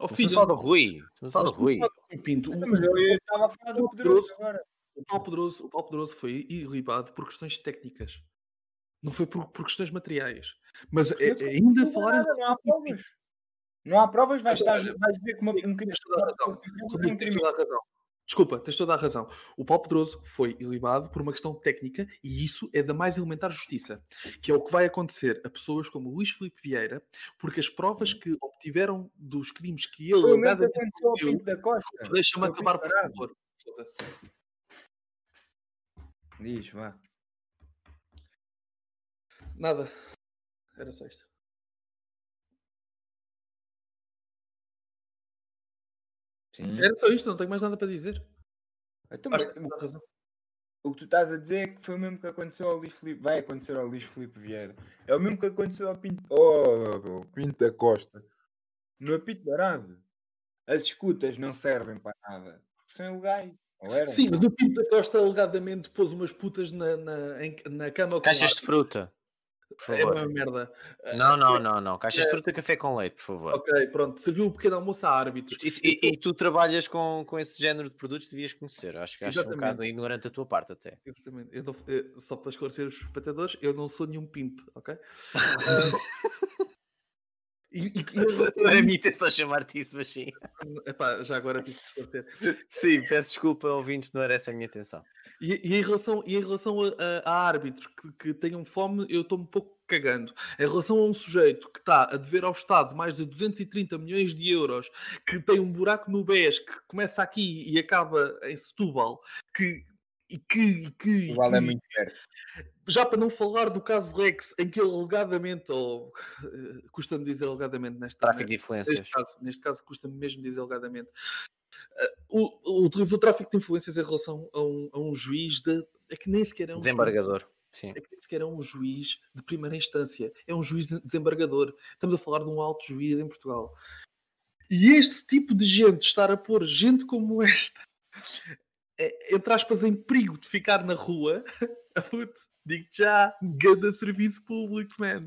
Ó 0.00 0.06
a 0.06 0.08
filho, 0.08 0.30
falar 0.30 0.46
do 0.46 0.54
Rui. 0.54 1.02
Estamos 1.14 1.14
a 1.22 1.30
falar 1.30 1.44
do 1.50 1.56
Rui. 1.56 1.80
o 2.12 2.18
Pinto, 2.22 2.50
o, 2.50 2.54
Então, 2.54 2.76
eu 2.76 3.16
estava 3.16 3.46
a 3.46 3.48
falar 3.50 3.72
do 3.72 3.88
poderoso 3.90 4.32
agora. 4.34 4.62
o 4.94 5.04
Paulo 5.04 5.24
Poderoso, 5.24 5.64
o 5.66 5.68
Paulo 5.68 5.86
Poderoso 5.86 6.16
foi 6.16 6.46
irribado 6.48 7.12
por 7.12 7.26
questões 7.26 7.58
técnicas. 7.58 8.20
Não 9.02 9.12
foi 9.12 9.26
por, 9.26 9.46
por 9.48 9.64
questões 9.64 9.90
materiais. 9.90 10.54
Mas 10.90 11.12
é- 11.12 11.28
é 11.30 11.48
ainda 11.48 11.84
não 11.84 12.00
nada, 12.00 12.32
não 12.36 12.44
há 12.46 12.50
ao 12.50 12.58
provas. 12.58 13.02
Não 13.84 14.00
há 14.00 14.08
provas, 14.08 14.42
vais, 14.42 14.60
Então, 14.60 14.76
estar, 14.76 14.98
vais 14.98 15.18
que 15.18 15.34
uma, 15.40 15.52
um 15.52 15.76
crime 15.76 15.92
toda 16.02 16.22
a 16.22 16.26
razão. 17.56 17.80
Desculpa, 18.30 18.60
tens 18.60 18.76
toda 18.76 18.94
a 18.94 18.96
razão. 18.96 19.28
O 19.56 19.64
Paulo 19.64 19.82
Pedroso 19.82 20.22
foi 20.24 20.56
ilibado 20.60 21.10
por 21.10 21.20
uma 21.20 21.32
questão 21.32 21.52
técnica 21.52 22.06
e 22.22 22.44
isso 22.44 22.70
é 22.72 22.80
da 22.80 22.94
mais 22.94 23.16
elementar 23.16 23.50
justiça, 23.50 24.00
que 24.40 24.52
é 24.52 24.54
o 24.54 24.62
que 24.62 24.70
vai 24.70 24.84
acontecer 24.84 25.40
a 25.44 25.50
pessoas 25.50 25.88
como 25.88 26.08
Luís 26.08 26.30
Filipe 26.30 26.62
Vieira, 26.62 27.04
porque 27.40 27.58
as 27.58 27.68
provas 27.68 28.14
que 28.14 28.36
obtiveram 28.40 29.10
dos 29.16 29.50
crimes 29.50 29.84
que 29.84 30.12
ele 30.12 30.22
alegadamente 30.22 30.92
cometeu, 31.02 31.28
Pinto 31.28 31.44
da 31.44 31.56
Costa. 31.60 32.08
deixa-me 32.12 32.46
acabar, 32.46 32.78
por 32.78 32.88
favor. 32.88 33.36
Diz, 36.38 36.70
vá. 36.70 36.96
Nada. 39.56 39.90
Era 40.78 40.92
só 40.92 41.04
isto. 41.04 41.29
Sim. 46.60 46.82
Era 46.82 46.96
só 46.96 47.06
isto, 47.08 47.28
não 47.28 47.36
tenho 47.36 47.50
mais 47.50 47.62
nada 47.62 47.76
para 47.76 47.88
dizer. 47.88 48.22
Então, 49.10 49.32
Acho 49.34 49.52
mas 49.60 49.80
razão. 49.80 50.02
o 50.84 50.92
que 50.92 50.98
tu 50.98 51.04
estás 51.04 51.32
a 51.32 51.36
dizer 51.36 51.56
é 51.56 51.66
que 51.68 51.80
foi 51.84 51.94
o 51.94 51.98
mesmo 51.98 52.18
que 52.18 52.26
aconteceu 52.26 52.68
ao 52.68 52.76
Luís 52.76 52.92
Filipe. 52.94 53.20
Vai 53.20 53.38
acontecer 53.40 53.76
ao 53.76 53.86
Luís 53.86 54.04
Filipe 54.04 54.38
Vieira. 54.38 54.74
É 55.06 55.14
o 55.14 55.20
mesmo 55.20 55.38
que 55.38 55.46
aconteceu 55.46 55.88
ao 55.88 55.96
Pinto, 55.96 56.22
oh, 56.28 57.16
ao 57.18 57.24
Pinto 57.26 57.58
da 57.64 57.72
Costa. 57.72 58.24
No 58.98 59.14
apito 59.14 59.44
dourado. 59.44 59.98
As 60.66 60.82
escutas 60.82 61.36
não 61.38 61.52
servem 61.52 61.98
para 61.98 62.14
nada. 62.28 62.62
São 62.86 63.06
ilegais. 63.14 63.52
Sim, 64.06 64.28
mas 64.30 64.40
o 64.44 64.50
Pinto 64.50 64.74
da 64.82 64.88
Costa 64.88 65.18
alegadamente 65.18 65.88
pôs 65.90 66.12
umas 66.12 66.32
putas 66.32 66.70
na, 66.70 66.96
na, 66.98 67.44
em- 67.44 67.56
na 67.70 67.90
cama 67.90 68.16
com 68.16 68.20
Caixas 68.20 68.54
de 68.54 68.60
fruta. 68.60 69.12
É 69.88 70.04
uma 70.04 70.26
merda. 70.26 70.72
Não, 71.16 71.36
não, 71.36 71.58
não, 71.60 71.80
não. 71.80 71.98
Caixas 71.98 72.24
de 72.24 72.30
fruta, 72.30 72.52
café 72.52 72.76
com 72.76 72.96
leite, 72.96 73.14
por 73.16 73.22
favor. 73.22 73.54
Ok, 73.54 73.86
pronto. 73.88 74.20
Serviu 74.20 74.46
o 74.46 74.52
pequeno 74.52 74.76
almoço 74.76 75.06
a 75.06 75.10
árbitros. 75.10 75.58
E, 75.62 75.68
e- 76.02 76.08
e 76.08 76.16
tu 76.16 76.34
trabalhas 76.34 76.86
com, 76.88 77.24
com 77.26 77.38
esse 77.38 77.60
género 77.60 77.88
de 77.90 77.96
produtos, 77.96 78.28
devias 78.28 78.52
conhecer. 78.52 78.96
Acho 78.96 79.18
que 79.18 79.24
acho 79.24 79.40
um 79.40 79.50
bocado 79.50 79.84
ignorante 79.84 80.24
da 80.24 80.30
tua 80.30 80.46
parte 80.46 80.72
até. 80.72 80.98
Exatamente. 81.04 81.50
Eu 81.52 81.62
não- 81.62 81.76
eu- 81.86 82.20
só 82.20 82.36
para 82.36 82.50
esclarecer 82.50 82.86
os 82.86 82.94
espectadores, 83.00 83.56
eu 83.62 83.72
não 83.74 83.88
sou 83.88 84.06
nenhum 84.06 84.26
pimp, 84.26 84.58
ok? 84.74 84.96
e, 87.72 87.86
e, 87.86 88.04
Não 88.56 88.68
era 88.68 88.78
a 88.80 88.82
minha 88.82 88.96
intenção 88.96 89.30
chamar-te 89.30 89.78
isso, 89.78 89.96
mas 89.96 90.08
sim. 90.08 90.26
Epá, 90.86 91.22
já 91.22 91.36
agora 91.36 91.62
tive 91.62 91.78
que 91.78 92.00
esclarecer. 92.00 92.66
Sim, 92.68 93.02
peço 93.06 93.30
desculpa, 93.30 93.68
ouvintes, 93.68 94.10
não 94.12 94.20
era 94.22 94.34
essa 94.34 94.50
a 94.50 94.54
minha 94.54 94.66
intenção. 94.66 95.02
E, 95.40 95.60
e 95.68 95.74
em 95.74 95.82
relação, 95.82 96.22
e 96.26 96.36
em 96.36 96.40
relação 96.40 96.80
a, 96.82 96.88
a- 96.88 97.22
a 97.30 97.46
árbitros 97.48 97.86
que, 97.86 98.12
que 98.12 98.34
tenham 98.34 98.64
fome, 98.64 99.06
eu 99.08 99.22
estou 99.22 99.38
um 99.38 99.46
pouco 99.46 99.78
cagando. 99.86 100.32
Em 100.58 100.66
relação 100.68 100.98
a 100.98 101.04
um 101.06 101.12
sujeito 101.12 101.68
que 101.72 101.80
está 101.80 102.04
a 102.04 102.16
dever 102.16 102.44
ao 102.44 102.52
Estado 102.52 102.94
mais 102.94 103.14
de 103.14 103.24
230 103.24 103.98
milhões 103.98 104.34
de 104.34 104.50
euros, 104.50 104.88
que 105.26 105.40
tem 105.40 105.58
um 105.58 105.72
buraco 105.72 106.10
no 106.10 106.22
BES, 106.22 106.60
que 106.60 106.80
começa 106.86 107.22
aqui 107.22 107.64
e 107.68 107.78
acaba 107.78 108.38
em 108.44 108.56
Setúbal, 108.56 109.20
que. 109.54 109.84
E 110.32 110.38
que, 110.38 110.60
e 110.60 110.90
que, 110.92 111.10
Igual 111.32 111.52
é 111.52 111.58
que- 111.58 111.64
muito 111.66 111.82
perto. 111.92 112.14
já 112.86 113.04
para 113.04 113.18
não 113.18 113.28
falar 113.28 113.68
do 113.68 113.80
caso 113.80 114.14
Rex, 114.16 114.54
em 114.60 114.70
que 114.70 114.80
ele 114.80 114.88
alegadamente, 114.92 115.72
ou 115.72 116.12
eh, 116.44 116.86
custa-me 116.92 117.24
dizer 117.24 117.46
alegadamente 117.46 117.98
nesta, 117.98 118.20
Tráfico 118.20 118.48
de 118.48 118.54
influências. 118.54 119.00
neste 119.00 119.12
caso, 119.12 119.38
neste 119.42 119.60
caso 119.60 119.82
custa-me 119.84 120.14
mesmo 120.14 120.40
dizer 120.40 120.60
alegadamente, 120.60 121.10
eh, 121.98 122.14
o- 122.28 122.88
tráfico 123.18 123.50
de 123.50 123.56
influências 123.58 123.96
em 123.96 124.02
relação 124.02 124.48
a 124.52 124.60
um, 124.60 124.90
a 124.92 124.98
um 125.00 125.14
juiz 125.14 125.60
de, 125.60 125.84
é 126.08 126.16
que 126.16 126.30
nem 126.30 126.44
sequer 126.44 126.70
é 126.70 126.72
um 126.72 126.76
juiz, 126.76 126.84
Desembargador. 126.84 127.46
Sim. 127.80 127.90
é 127.90 128.00
que 128.00 128.10
nem 128.10 128.20
sequer 128.20 128.40
é 128.40 128.44
um 128.44 128.60
juiz 128.60 129.20
de 129.34 129.42
primeira 129.44 129.76
instância, 129.76 130.32
é 130.46 130.54
um 130.54 130.62
juiz 130.62 130.88
desembargador. 131.02 131.74
Estamos 131.92 132.14
a 132.14 132.18
falar 132.18 132.40
de 132.40 132.50
um 132.50 132.60
alto 132.60 132.84
juiz 132.86 133.18
em 133.18 133.28
Portugal. 133.28 133.72
E 134.70 134.96
este 134.96 135.26
tipo 135.26 135.54
de 135.54 135.64
gente 135.64 136.02
estar 136.02 136.30
a 136.30 136.36
pôr 136.36 136.64
gente 136.64 137.04
como 137.06 137.42
esta, 137.42 137.80
é, 138.98 139.34
entre 139.34 139.52
aspas, 139.52 139.82
em 139.82 139.94
perigo 139.94 140.38
de 140.38 140.48
ficar 140.48 140.84
na 140.84 140.94
rua, 140.94 141.44
digo-te 142.66 142.98
já, 142.98 143.34
ganda 143.42 143.92
serviço 143.92 144.44
público, 144.44 144.94
man. 144.98 145.26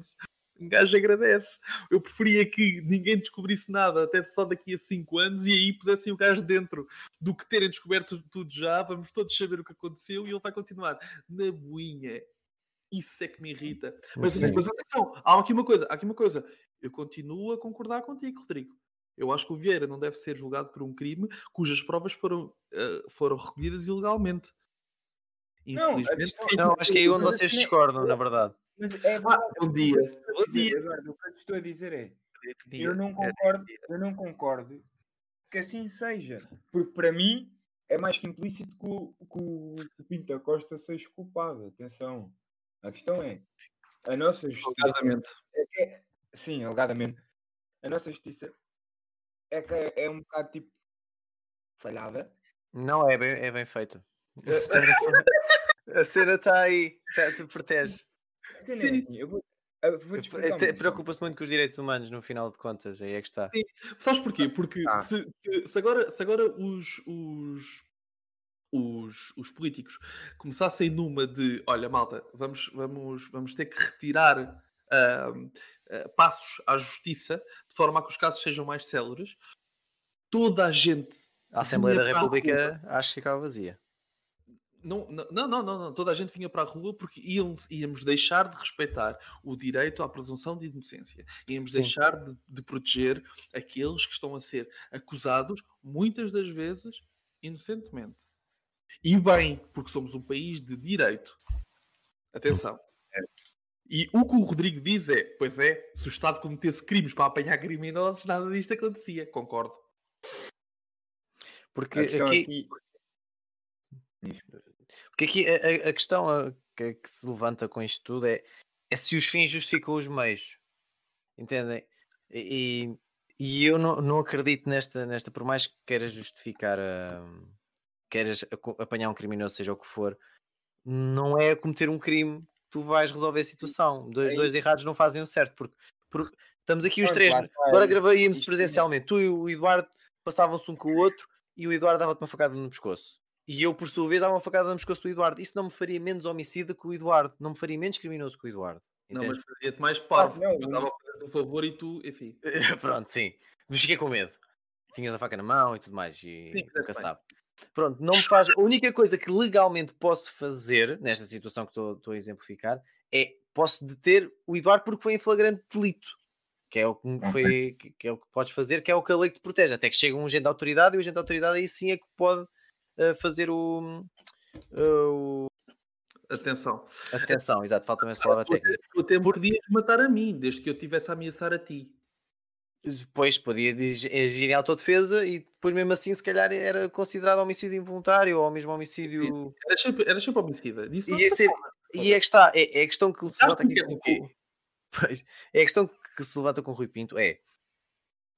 Um 0.64 0.70
gajo 0.70 0.96
agradece. 0.96 1.60
Eu 1.92 2.00
preferia 2.00 2.46
que 2.50 2.82
ninguém 2.82 3.18
descobrisse 3.18 3.72
nada 3.72 4.04
até 4.04 4.24
só 4.24 4.46
daqui 4.46 4.74
a 4.74 4.78
5 4.78 5.20
anos 5.20 5.46
e 5.46 5.52
aí 5.52 5.74
pusessem 5.74 6.12
o 6.14 6.18
gajo 6.18 6.42
dentro 6.42 6.88
do 7.20 7.36
que 7.36 7.48
terem 7.48 7.70
descoberto 7.70 8.22
tudo 8.32 8.52
já. 8.52 8.82
Vamos 8.84 9.12
todos 9.12 9.36
saber 9.36 9.60
o 9.60 9.64
que 9.64 9.74
aconteceu 9.74 10.26
e 10.26 10.32
ele 10.32 10.40
vai 10.40 10.52
continuar 10.52 10.98
na 11.30 11.52
boinha. 11.52 12.22
Isso 12.92 13.24
é 13.24 13.28
que 13.28 13.42
me 13.42 13.52
irrita. 13.52 13.96
Mas, 14.16 14.34
Sim. 14.34 14.54
mas 14.54 14.68
atenção, 14.68 15.20
há 15.26 15.40
aqui 15.40 15.52
uma 15.52 15.66
coisa, 15.66 15.86
há 15.90 15.96
aqui 15.96 16.06
uma 16.06 16.14
coisa. 16.14 16.46
Eu 16.82 16.92
continuo 16.92 17.52
a 17.52 17.60
concordar 17.60 18.04
contigo, 18.04 18.42
Rodrigo. 18.42 18.76
Eu 19.18 19.32
acho 19.32 19.46
que 19.46 19.54
o 19.54 19.56
Vieira 19.56 19.88
não 19.88 20.00
deve 20.00 20.16
ser 20.16 20.38
julgado 20.38 20.70
por 20.70 20.84
um 20.84 20.94
crime 20.94 21.28
cujas 21.52 21.82
provas 21.82 22.14
foram, 22.14 22.54
eh, 22.72 23.04
foram 23.10 23.36
recolhidas 23.36 23.88
ilegalmente. 23.88 24.52
Não, 25.66 26.00
Infelizmente. 26.00 26.36
questão- 26.36 26.68
Não, 26.68 26.76
acho 26.78 26.92
que 26.92 26.98
é 26.98 27.02
aí 27.02 27.10
onde 27.10 27.24
vocês 27.24 27.52
assim, 27.52 27.58
discordam, 27.62 28.06
na 28.06 28.16
verdade. 28.16 28.54
Mas 28.78 29.04
é 29.06 29.16
Ah, 29.18 29.50
bom 29.60 29.72
dia. 29.72 29.96
O 29.96 30.10
que 30.10 30.10
eu 30.10 30.20
estou 30.20 30.34
a 30.34 30.34
Bom 30.34 30.44
dizer, 30.46 30.62
dia. 30.70 30.78
Eduardo, 30.78 31.12
o 31.12 31.16
que 31.16 31.28
eu 31.28 31.34
estou 31.36 31.56
a 31.56 31.60
dizer 31.60 31.94
é 31.94 32.12
Dia. 32.68 32.86
eu 32.88 32.96
não 32.96 33.10
É, 33.10 33.14
concordo, 33.14 33.66
eu 33.90 34.00
não 34.00 34.14
concordo 34.16 34.84
que 35.50 35.60
assim 35.60 35.88
seja. 35.88 36.38
Porque 36.72 36.92
para 36.92 37.12
mim 37.12 37.50
é 37.88 37.98
mais 37.98 38.18
que 38.18 38.28
implícito 38.28 38.70
que 38.78 38.86
o, 38.86 39.14
que 39.14 40.18
o, 40.20 40.26
da 40.26 40.40
Costa 40.40 40.78
seja 40.78 41.10
culpado. 41.16 41.68
Atenção. 41.68 42.34
A 42.82 42.92
questão 42.92 43.22
é 43.24 43.42
a 44.06 44.18
nossa 44.18 44.50
justiça. 44.50 44.74
Alegadamente. 44.84 45.30
é 45.56 45.66
que 45.72 45.82
é- 45.82 46.04
sim, 46.34 46.64
alegadamente. 46.66 47.22
A 47.82 47.90
nossa 47.90 48.12
justiça 48.12 48.54
é 49.52 49.62
que 49.62 49.74
é, 49.74 49.94
é 50.06 50.10
um 50.10 50.20
bocado 50.20 50.52
tipo 50.52 50.70
falhada. 51.78 52.30
Não, 52.74 53.10
é 53.10 53.18
bem, 53.18 53.32
é 53.32 53.52
bem 53.52 53.66
feito. 53.66 54.04
A 55.94 56.04
cena 56.04 56.34
está 56.36 56.62
aí, 56.62 57.00
tá, 57.16 57.32
te 57.32 57.46
protege. 57.46 58.04
Sim. 58.66 58.74
assim, 58.74 59.18
eu 59.18 59.28
vou. 59.28 59.44
Preocupa-se 60.78 61.20
muito 61.22 61.38
com 61.38 61.44
os 61.44 61.50
direitos 61.50 61.78
humanos, 61.78 62.10
no 62.10 62.22
final 62.22 62.50
de 62.50 62.58
contas, 62.58 63.02
aí 63.02 63.14
é 63.14 63.22
que 63.22 63.28
está. 63.28 63.50
Sabes 64.00 64.22
porquê? 64.22 64.48
Porque 64.48 64.82
Ah. 64.88 64.98
se, 64.98 65.30
se- 65.40 65.68
se 65.68 65.78
agora, 65.78 66.10
se 66.10 66.22
agora 66.24 66.46
os, 66.46 67.02
os, 67.06 67.84
os, 68.72 69.34
os 69.36 69.52
políticos 69.52 70.00
começassem 70.38 70.90
numa 70.90 71.28
de 71.28 71.62
olha, 71.68 71.90
malta, 71.90 72.24
vamos, 72.34 72.72
vamos, 72.74 73.30
vamos 73.30 73.56
ter 73.56 73.66
que 73.66 73.78
retirar 73.78 74.64
ahm, 74.90 75.52
ah, 75.90 76.10
passos 76.16 76.64
à 76.66 76.78
justiça 76.78 77.44
de 77.68 77.76
forma 77.76 78.00
a 78.00 78.04
que 78.04 78.10
os 78.10 78.18
casos 78.18 78.42
sejam 78.42 78.64
mais 78.66 78.86
céleres, 78.86 79.36
toda 80.32 80.66
a 80.66 80.72
gente. 80.72 81.20
A 81.52 81.62
Assembleia 81.62 82.00
da 82.00 82.06
República 82.06 82.82
acho 82.86 83.10
que 83.10 83.16
ficava 83.16 83.40
vazia. 83.42 83.78
Não, 84.84 85.08
não, 85.10 85.48
não, 85.48 85.64
não, 85.64 85.94
toda 85.94 86.12
a 86.12 86.16
gente 86.16 86.34
vinha 86.34 86.50
para 86.50 86.64
a 86.64 86.66
rua 86.66 86.94
porque 86.94 87.22
íamos 87.22 88.04
deixar 88.04 88.50
de 88.50 88.58
respeitar 88.58 89.18
o 89.44 89.56
direito 89.56 90.04
à 90.04 90.10
presunção 90.10 90.58
de 90.58 90.68
inocência. 90.68 91.26
Íamos 91.48 91.72
Sim. 91.72 91.82
deixar 91.82 92.12
de, 92.24 92.36
de 92.48 92.62
proteger 92.62 93.24
aqueles 93.54 94.06
que 94.06 94.14
estão 94.14 94.36
a 94.36 94.42
ser 94.42 94.70
acusados, 94.92 95.64
muitas 95.82 96.32
das 96.32 96.50
vezes, 96.50 97.02
inocentemente. 97.42 98.26
E 99.04 99.18
bem, 99.18 99.58
porque 99.74 99.90
somos 99.90 100.14
um 100.14 100.22
país 100.22 100.62
de 100.62 100.78
direito. 100.78 101.38
Atenção. 102.34 102.80
E 103.90 104.10
o 104.14 104.26
que 104.26 104.36
o 104.36 104.44
Rodrigo 104.44 104.82
diz 104.82 105.10
é: 105.10 105.24
pois 105.38 105.60
é, 105.60 105.92
se 105.96 106.08
o 106.08 106.10
Estado 106.10 106.40
cometesse 106.40 106.84
crimes 106.84 107.14
para 107.14 107.26
apanhar 107.26 107.58
criminosos, 107.58 108.26
nada 108.26 108.50
disto 108.50 108.74
acontecia. 108.74 109.28
Concordo. 109.28 109.78
Porque 111.74 112.00
aqui, 112.00 112.22
aqui. 112.22 112.68
Porque 115.16 115.26
aqui 115.26 115.48
a, 115.48 115.90
a- 115.90 115.94
questão 115.94 116.28
a- 116.30 116.52
que, 116.76 116.96
que 116.96 117.10
se 117.10 117.28
levanta 117.28 117.70
com 117.70 117.82
isto 117.82 118.04
tudo 118.04 118.26
é, 118.26 118.44
é 118.90 118.96
se 118.96 119.16
os 119.16 119.26
fins 119.28 119.50
justificam 119.52 119.94
os 119.94 120.08
meios. 120.08 120.58
Entendem? 121.38 121.86
E, 122.32 122.96
e 123.40 123.66
eu 123.66 123.78
não, 123.78 124.02
não 124.02 124.20
acredito 124.20 124.68
nesta, 124.70 125.06
nesta, 125.06 125.30
por 125.32 125.44
mais 125.44 125.68
que 125.68 125.76
queiras 125.86 126.12
justificar, 126.12 126.80
a, 126.80 127.24
queiras 128.10 128.44
apanhar 128.80 129.10
um 129.10 129.14
criminoso, 129.14 129.56
seja 129.56 129.74
o 129.74 129.78
que 129.78 129.88
for, 129.88 130.18
não 130.86 131.40
é 131.40 131.56
cometer 131.56 131.90
um 131.90 132.00
crime 132.00 132.42
que 132.42 132.48
tu 132.72 132.82
vais 132.84 133.12
resolver 133.12 133.42
a 133.42 133.46
situação. 133.46 134.10
Dois, 134.10 134.32
É 134.32 134.36
dois 134.36 134.54
errados 134.56 134.84
não 134.84 134.96
fazem 134.96 135.22
o 135.22 135.28
certo, 135.28 135.54
porque, 135.56 135.76
porque 136.10 136.36
estamos 136.60 136.86
aqui 136.86 137.04
os 137.04 137.12
três, 137.12 137.34
agora 137.68 137.86
gravaríamos 137.86 138.38
Isto- 138.40 138.48
presencialmente, 138.48 139.06
tu 139.06 139.20
e 139.22 139.30
o 139.30 139.48
Eduardo 139.50 139.88
passavam-se 140.24 140.70
um 140.72 140.76
com 140.76 140.92
o 140.92 140.98
outro 140.98 141.28
e 141.56 141.68
o 141.68 141.74
Eduardo 141.74 142.00
dava-te 142.00 142.22
uma 142.22 142.28
facada 142.28 142.54
no 142.56 142.70
pescoço. 142.70 143.22
E 143.48 143.62
eu, 143.62 143.74
por 143.74 143.90
sua 143.90 144.08
vez, 144.08 144.22
dava 144.22 144.34
uma 144.34 144.40
facada 144.40 144.70
no 144.70 144.76
pescoço 144.76 145.04
do 145.04 145.10
Eduardo. 145.10 145.42
Isso 145.42 145.54
não 145.56 145.66
me 145.66 145.72
faria 145.72 146.00
menos 146.00 146.26
homicida 146.26 146.74
que 146.74 146.88
o 146.88 146.94
Eduardo, 146.94 147.34
não 147.40 147.52
me 147.52 147.58
faria 147.58 147.78
menos 147.78 147.98
criminoso 147.98 148.38
que 148.38 148.48
o 148.48 148.50
Eduardo. 148.50 148.82
Não, 149.10 149.24
Entendes? 149.24 149.44
mas 149.46 149.56
fazia-te 149.56 149.82
mais 149.82 150.00
parvo. 150.00 150.42
não, 150.42 150.52
eu 150.54 150.60
estava 150.60 150.88
a 150.88 151.12
fazer 151.12 151.24
um 151.26 151.28
favor 151.28 151.66
e 151.66 151.72
tu, 151.72 152.02
enfim. 152.06 152.38
Pronto, 152.80 153.12
sim. 153.12 153.34
Mas 153.68 153.82
fiquei 153.82 153.98
com 153.98 154.08
medo. 154.08 154.32
tinhas 154.96 155.14
a 155.14 155.20
faca 155.20 155.36
na 155.36 155.44
mão 155.44 155.76
e 155.76 155.80
tudo 155.80 155.96
mais, 155.96 156.16
e 156.18 156.52
Sim, 156.56 156.68
nunca 156.76 156.94
sabe. 156.94 157.20
Pronto, 157.74 158.02
não 158.02 158.14
me 158.14 158.22
faz. 158.22 158.48
A 158.50 158.62
única 158.62 158.92
coisa 158.92 159.18
que 159.18 159.32
legalmente 159.32 159.94
posso 159.94 160.34
fazer 160.34 161.00
nesta 161.00 161.26
situação 161.26 161.66
que 161.66 161.72
estou 161.72 162.14
a 162.14 162.18
exemplificar 162.18 162.82
é 163.12 163.34
posso 163.54 163.86
deter 163.86 164.32
o 164.48 164.58
Eduardo 164.58 164.84
porque 164.84 165.04
foi 165.04 165.14
em 165.14 165.20
flagrante 165.20 165.64
delito. 165.72 166.08
Que 166.70 166.80
é, 166.80 166.88
o 166.88 166.96
que, 166.96 167.32
foi, 167.32 167.76
que, 167.80 167.92
que 167.92 168.08
é 168.08 168.12
o 168.12 168.18
que 168.18 168.26
podes 168.32 168.52
fazer, 168.52 168.82
que 168.82 168.90
é 168.90 168.96
o 168.96 169.04
que 169.04 169.12
a 169.12 169.16
lei 169.16 169.30
te 169.30 169.40
protege. 169.40 169.76
Até 169.76 169.90
que 169.90 169.96
chega 169.96 170.16
um 170.16 170.26
agente 170.26 170.42
de 170.42 170.48
autoridade 170.48 170.96
e 170.96 170.98
o 170.98 171.02
agente 171.02 171.14
de 171.14 171.20
autoridade 171.20 171.60
aí 171.60 171.68
sim 171.68 171.92
é 171.92 171.98
que 171.98 172.08
pode 172.18 172.48
eh, 172.98 173.14
fazer 173.16 173.50
o, 173.50 174.04
o- 174.72 175.48
Atenção. 176.30 176.86
Atenção, 177.12 177.64
exato, 177.64 177.86
falta-me 177.86 178.12
essa 178.12 178.22
palavra 178.22 178.46
técnica. 178.46 178.80
tu 178.92 179.02
até 179.02 179.18
me 179.20 179.24
podias 179.24 179.60
matar 179.70 180.00
a 180.00 180.10
mim, 180.10 180.38
desde 180.38 180.62
que 180.62 180.70
eu 180.70 180.74
estivesse 180.74 181.12
a 181.12 181.14
ameaçar 181.14 181.54
a 181.54 181.60
ti. 181.60 181.92
Depois 182.84 183.38
podia 183.38 183.72
agir 183.74 184.50
em 184.50 184.54
autodefesa 184.54 185.26
e 185.26 185.40
depois 185.40 185.74
mesmo 185.74 185.94
assim 185.94 186.14
se 186.14 186.24
calhar 186.24 186.52
era 186.52 186.90
considerado 186.90 187.40
homicídio 187.40 187.78
involuntário 187.78 188.40
ou 188.40 188.52
mesmo 188.52 188.72
homicídio... 188.72 189.54
Era 189.66 189.78
sempre, 189.78 190.10
era 190.10 190.20
sempre 190.20 190.42
homicida. 190.42 190.90
Disse 190.90 191.12
E, 191.12 191.48
não, 191.48 192.04
e 192.04 192.14
é 192.14 192.20
que 192.20 192.26
está, 192.26 192.52
é, 192.54 192.80
é 192.80 192.84
a 192.84 192.88
questão 192.88 193.14
que 193.14 193.30
se 193.32 193.42
levanta 193.44 193.64
aqui 193.64 193.80
é 193.80 193.84
com, 193.86 193.98
com- 194.00 194.30
Pois, 195.00 195.24
é 195.54 195.60
a 195.60 195.64
questão 195.64 195.90
que 196.18 196.24
se 196.24 196.38
levanta 196.38 196.62
com 196.62 196.72
o 196.72 196.74
Rui 196.74 196.88
Pinto 196.88 197.18
é 197.18 197.40